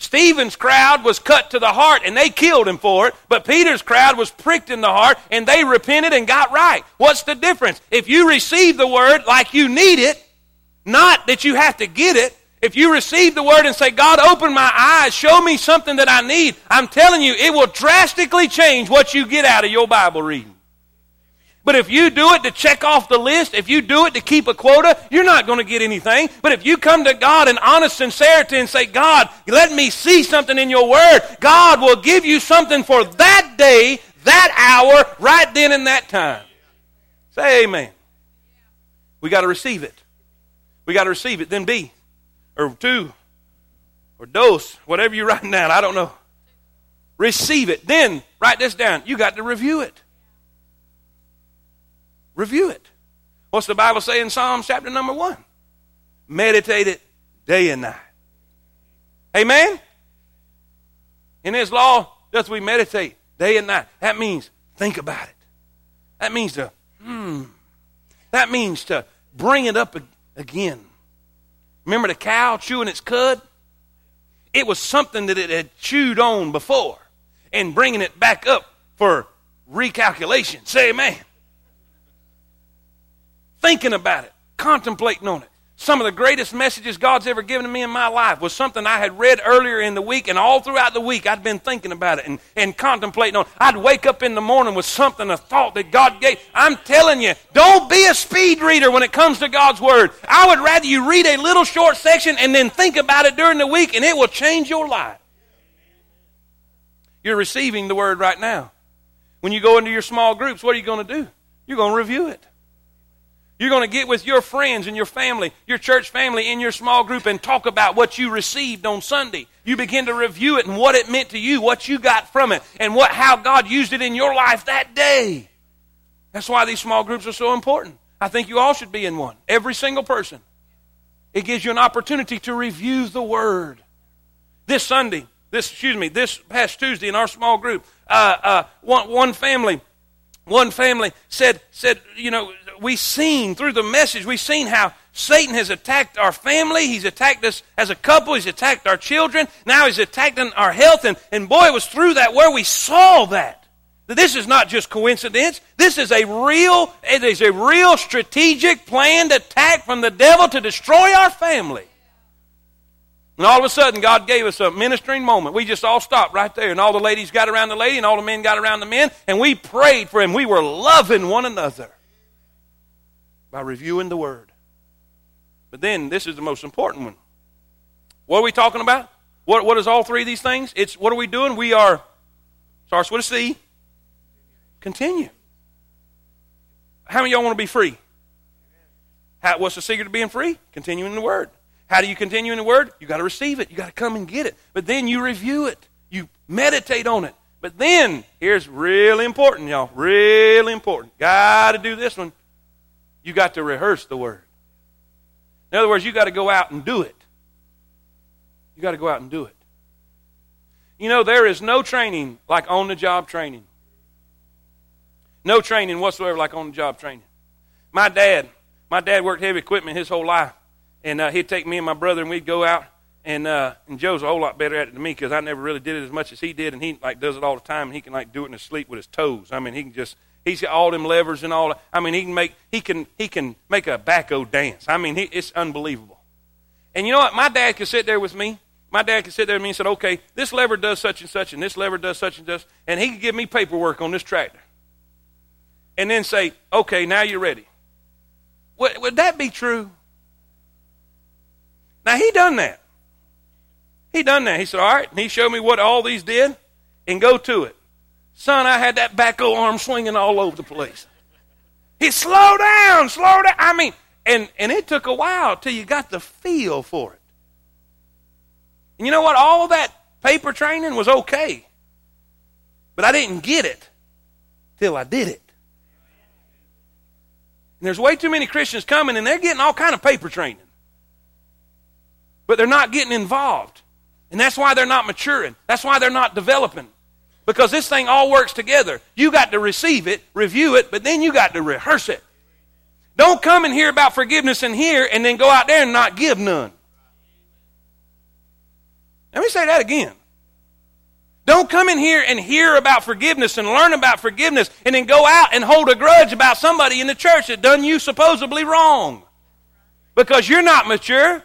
[0.00, 3.82] Stephen's crowd was cut to the heart and they killed him for it, but Peter's
[3.82, 6.82] crowd was pricked in the heart and they repented and got right.
[6.96, 7.82] What's the difference?
[7.90, 10.20] If you receive the word like you need it,
[10.86, 14.18] not that you have to get it, if you receive the word and say, God,
[14.20, 18.48] open my eyes, show me something that I need, I'm telling you, it will drastically
[18.48, 20.54] change what you get out of your Bible reading.
[21.62, 24.20] But if you do it to check off the list, if you do it to
[24.20, 26.30] keep a quota, you're not going to get anything.
[26.40, 30.22] But if you come to God in honest sincerity and say, God, let me see
[30.22, 35.52] something in your word, God will give you something for that day, that hour, right
[35.52, 36.44] then and that time.
[37.32, 37.90] Say amen.
[39.20, 39.94] We got to receive it.
[40.86, 41.50] We got to receive it.
[41.50, 41.92] Then B
[42.56, 43.12] or two
[44.18, 46.10] or dose, whatever you're writing down, I don't know.
[47.18, 47.86] Receive it.
[47.86, 49.02] Then write this down.
[49.04, 49.99] You got to review it.
[52.40, 52.88] Review it.
[53.50, 55.36] What's the Bible say in Psalms chapter number one?
[56.26, 57.02] Meditate it
[57.44, 57.96] day and night.
[59.36, 59.78] Amen?
[61.44, 63.88] In His law, does we meditate day and night.
[64.00, 65.34] That means think about it.
[66.18, 66.72] That means to,
[67.02, 67.42] hmm.
[68.30, 69.04] That means to
[69.36, 69.94] bring it up
[70.34, 70.80] again.
[71.84, 73.42] Remember the cow chewing its cud?
[74.54, 76.96] It was something that it had chewed on before
[77.52, 78.64] and bringing it back up
[78.96, 79.26] for
[79.70, 80.66] recalculation.
[80.66, 81.18] Say amen.
[83.60, 85.48] Thinking about it, contemplating on it.
[85.80, 88.86] some of the greatest messages God's ever given to me in my life was something
[88.86, 91.90] I had read earlier in the week, and all throughout the week I'd been thinking
[91.90, 93.46] about it and, and contemplating on.
[93.56, 96.38] I'd wake up in the morning with something, a thought that God gave.
[96.52, 100.10] I'm telling you, don't be a speed reader when it comes to God's Word.
[100.28, 103.56] I would rather you read a little short section and then think about it during
[103.56, 105.16] the week, and it will change your life.
[107.24, 108.72] You're receiving the Word right now.
[109.40, 111.28] When you go into your small groups, what are you going to do?
[111.66, 112.44] You're going to review it.
[113.60, 116.72] You're going to get with your friends and your family, your church family in your
[116.72, 119.46] small group and talk about what you received on Sunday.
[119.66, 122.52] You begin to review it and what it meant to you, what you got from
[122.52, 125.50] it, and what how God used it in your life that day.
[126.32, 127.98] That's why these small groups are so important.
[128.18, 129.36] I think you all should be in one.
[129.46, 130.40] Every single person.
[131.34, 133.82] It gives you an opportunity to review the word.
[134.64, 139.10] This Sunday, this excuse me, this past Tuesday in our small group, uh, uh, one,
[139.10, 139.82] one family
[140.50, 145.54] one family said, said, you know, we've seen through the message, we've seen how Satan
[145.54, 146.86] has attacked our family.
[146.86, 148.34] He's attacked us as a couple.
[148.34, 149.48] He's attacked our children.
[149.66, 151.04] Now he's attacking our health.
[151.04, 153.66] And, and boy, it was through that where we saw that.
[154.06, 155.60] That this is not just coincidence.
[155.76, 160.60] This is a real, it is a real strategic planned attack from the devil to
[160.60, 161.84] destroy our family.
[163.36, 165.54] And all of a sudden, God gave us a ministering moment.
[165.54, 168.04] We just all stopped right there, and all the ladies got around the lady, and
[168.04, 170.34] all the men got around the men, and we prayed for him.
[170.34, 171.90] We were loving one another
[173.50, 174.52] by reviewing the Word.
[175.70, 177.14] But then, this is the most important one.
[178.26, 179.10] What are we talking about?
[179.44, 180.72] What, what is all three of these things?
[180.76, 181.56] It's what are we doing?
[181.56, 182.02] We are,
[182.86, 183.56] starts with a C,
[184.80, 185.28] continue.
[187.04, 187.96] How many y'all want to be free?
[189.40, 190.58] How, what's the secret to being free?
[190.72, 191.50] Continuing the Word.
[191.88, 192.92] How do you continue in the Word?
[193.00, 193.70] You got to receive it.
[193.70, 194.54] You got to come and get it.
[194.72, 195.88] But then you review it.
[196.08, 197.34] You meditate on it.
[197.60, 199.90] But then, here's really important, y'all.
[199.94, 201.18] Really important.
[201.18, 202.32] Got to do this one.
[203.22, 204.42] You got to rehearse the Word.
[205.72, 207.16] In other words, you got to go out and do it.
[208.76, 209.54] You got to go out and do it.
[210.98, 213.64] You know, there is no training like on the job training.
[215.44, 217.24] No training whatsoever like on the job training.
[217.92, 218.48] My dad,
[218.90, 220.52] my dad worked heavy equipment his whole life.
[221.02, 222.84] And uh, he'd take me and my brother, and we'd go out.
[223.24, 225.60] And uh, and Joe's a whole lot better at it than me because I never
[225.60, 227.60] really did it as much as he did, and he like does it all the
[227.60, 227.88] time.
[227.88, 229.48] And he can like do it in his sleep with his toes.
[229.52, 231.74] I mean, he can just he's got all them levers and all.
[231.92, 234.84] I mean, he can make he can he can make a backhoe dance.
[234.88, 236.20] I mean, he, it's unbelievable.
[236.94, 237.34] And you know what?
[237.34, 238.58] My dad could sit there with me.
[238.90, 241.30] My dad could sit there with me and said, "Okay, this lever does such and
[241.30, 244.10] such, and this lever does such and such," and he could give me paperwork on
[244.10, 244.60] this tractor,
[245.96, 247.66] and then say, "Okay, now you're ready."
[248.80, 249.90] Would, would that be true?
[252.04, 252.80] Now he done that.
[254.12, 254.58] He done that.
[254.58, 255.08] He said, all right.
[255.08, 256.56] And he showed me what all these did
[257.06, 257.76] and go to it.
[258.40, 261.06] Son, I had that backhoe arm swinging all over the place.
[261.98, 263.54] He slow down, slow down.
[263.58, 263.92] I mean,
[264.24, 267.20] and, and it took a while till you got the feel for it.
[268.98, 269.36] And you know what?
[269.36, 271.66] All that paper training was okay.
[272.96, 273.90] But I didn't get it
[274.78, 275.42] till I did it.
[277.80, 280.62] And there's way too many Christians coming and they're getting all kind of paper training
[282.46, 283.80] but they're not getting involved.
[284.32, 285.54] And that's why they're not maturing.
[285.68, 286.88] That's why they're not developing.
[287.50, 289.00] Because this thing all works together.
[289.16, 292.22] You got to receive it, review it, but then you got to rehearse it.
[293.16, 296.14] Don't come and hear about forgiveness in here and then go out there and not
[296.14, 296.70] give none.
[299.34, 300.12] Let me say that again.
[301.44, 305.26] Don't come in here and hear about forgiveness and learn about forgiveness and then go
[305.26, 309.24] out and hold a grudge about somebody in the church that done you supposedly wrong.
[310.14, 311.42] Because you're not mature.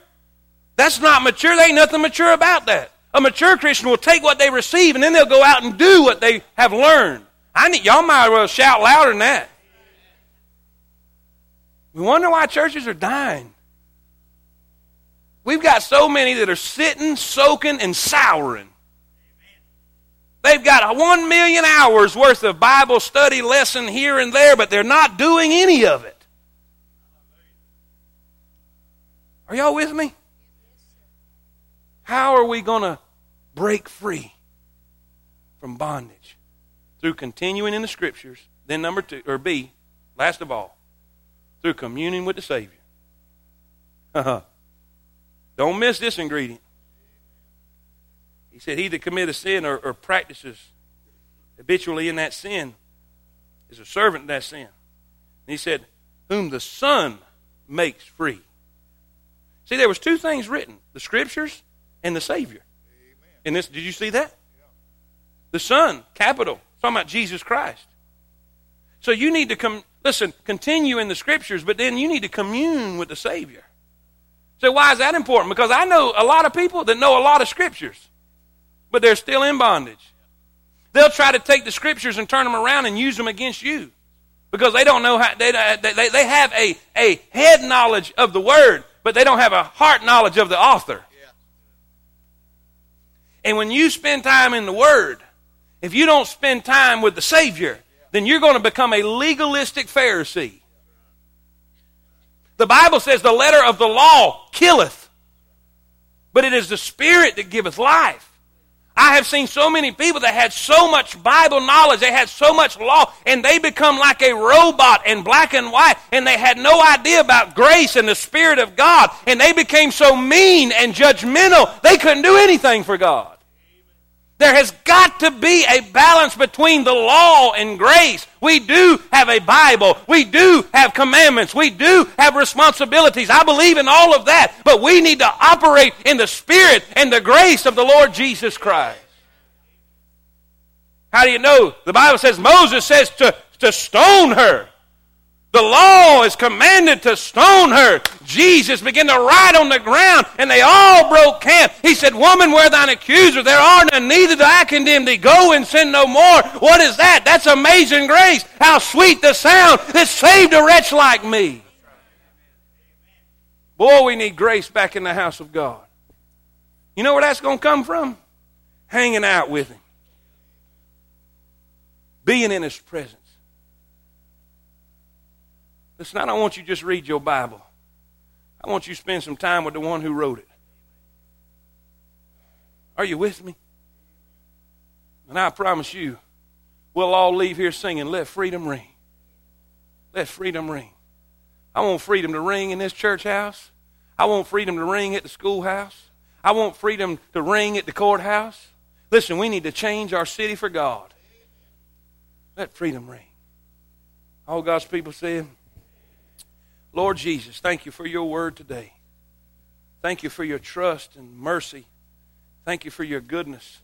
[0.75, 1.55] That's not mature.
[1.55, 2.91] There ain't nothing mature about that.
[3.15, 6.03] A mature Christian will take what they receive and then they'll go out and do
[6.03, 7.25] what they have learned.
[7.55, 9.49] I need y'all might as well shout louder than that.
[11.93, 13.53] We wonder why churches are dying.
[15.45, 18.67] We've got so many that are sitting, soaking, and souring.
[20.43, 24.83] They've got one million hours worth of Bible study lesson here and there, but they're
[24.83, 26.21] not doing any of it.
[29.47, 30.13] Are y'all with me?
[32.03, 32.99] How are we going to
[33.55, 34.33] break free
[35.59, 36.37] from bondage?
[37.01, 38.39] Through continuing in the scriptures.
[38.67, 39.71] Then, number two, or B,
[40.17, 40.77] last of all,
[41.61, 42.79] through communion with the Savior.
[44.13, 44.41] Uh-huh.
[45.57, 46.61] Don't miss this ingredient.
[48.51, 50.71] He said, He that committeth sin or, or practices
[51.57, 52.75] habitually in that sin
[53.69, 54.61] is a servant of that sin.
[54.61, 54.67] And
[55.47, 55.85] he said,
[56.29, 57.19] Whom the Son
[57.67, 58.41] makes free.
[59.65, 61.63] See, there was two things written the scriptures
[62.03, 62.61] and the Savior.
[63.45, 64.33] And this, did you see that?
[65.51, 67.85] The Son, capital, talking about Jesus Christ.
[68.99, 72.29] So you need to come, listen, continue in the Scriptures, but then you need to
[72.29, 73.63] commune with the Savior.
[74.59, 75.49] So, why is that important?
[75.49, 78.09] Because I know a lot of people that know a lot of scriptures,
[78.89, 80.13] but they're still in bondage.
[80.93, 83.91] They'll try to take the scriptures and turn them around and use them against you
[84.51, 88.39] because they don't know how, they, they, they have a, a head knowledge of the
[88.39, 91.03] word, but they don't have a heart knowledge of the author.
[93.45, 95.21] And when you spend time in the Word,
[95.81, 97.79] if you don't spend time with the Savior,
[98.11, 100.61] then you're going to become a legalistic Pharisee.
[102.57, 105.09] The Bible says the letter of the law killeth,
[106.33, 108.31] but it is the Spirit that giveth life.
[108.97, 112.53] I have seen so many people that had so much Bible knowledge, they had so
[112.53, 116.57] much law, and they become like a robot in black and white, and they had
[116.57, 120.95] no idea about grace and the Spirit of God, and they became so mean and
[120.95, 123.34] judgmental, they couldn't do anything for God.
[124.37, 128.27] There has got to be a balance between the law and grace.
[128.41, 129.97] We do have a Bible.
[130.07, 131.55] We do have commandments.
[131.55, 133.29] We do have responsibilities.
[133.29, 134.53] I believe in all of that.
[134.65, 138.57] But we need to operate in the Spirit and the grace of the Lord Jesus
[138.57, 138.99] Christ.
[141.13, 141.73] How do you know?
[141.85, 144.67] The Bible says Moses says to, to stone her.
[145.55, 148.01] The law is commanded to stone her.
[148.25, 151.71] Jesus began to write on the ground, and they all broke camp.
[151.81, 153.41] He said, Woman, where thine accuser?
[153.41, 155.15] There are none, neither do I condemn thee.
[155.15, 156.41] Go and sin no more.
[156.59, 157.21] What is that?
[157.23, 158.43] That's amazing grace.
[158.59, 161.63] How sweet the sound that saved a wretch like me.
[163.77, 165.79] Boy, we need grace back in the house of God.
[166.97, 168.17] You know where that's going to come from?
[168.87, 169.79] Hanging out with Him,
[172.25, 173.24] being in His presence.
[175.97, 177.61] Listen, I don't want you just read your Bible.
[178.63, 180.47] I want you to spend some time with the one who wrote it.
[182.97, 183.55] Are you with me?
[185.29, 186.17] And I promise you,
[186.93, 188.87] we'll all leave here singing, Let Freedom Ring.
[190.15, 190.91] Let freedom ring.
[191.75, 193.71] I want freedom to ring in this church house.
[194.17, 196.09] I want freedom to ring at the schoolhouse.
[196.41, 198.69] I want freedom to ring at the courthouse.
[199.11, 201.13] Listen, we need to change our city for God.
[202.55, 203.27] Let freedom ring.
[204.47, 205.47] All God's people said,
[206.95, 208.93] Lord Jesus, thank you for your word today.
[210.01, 211.85] Thank you for your trust and mercy.
[212.63, 213.79] Thank you for your goodness.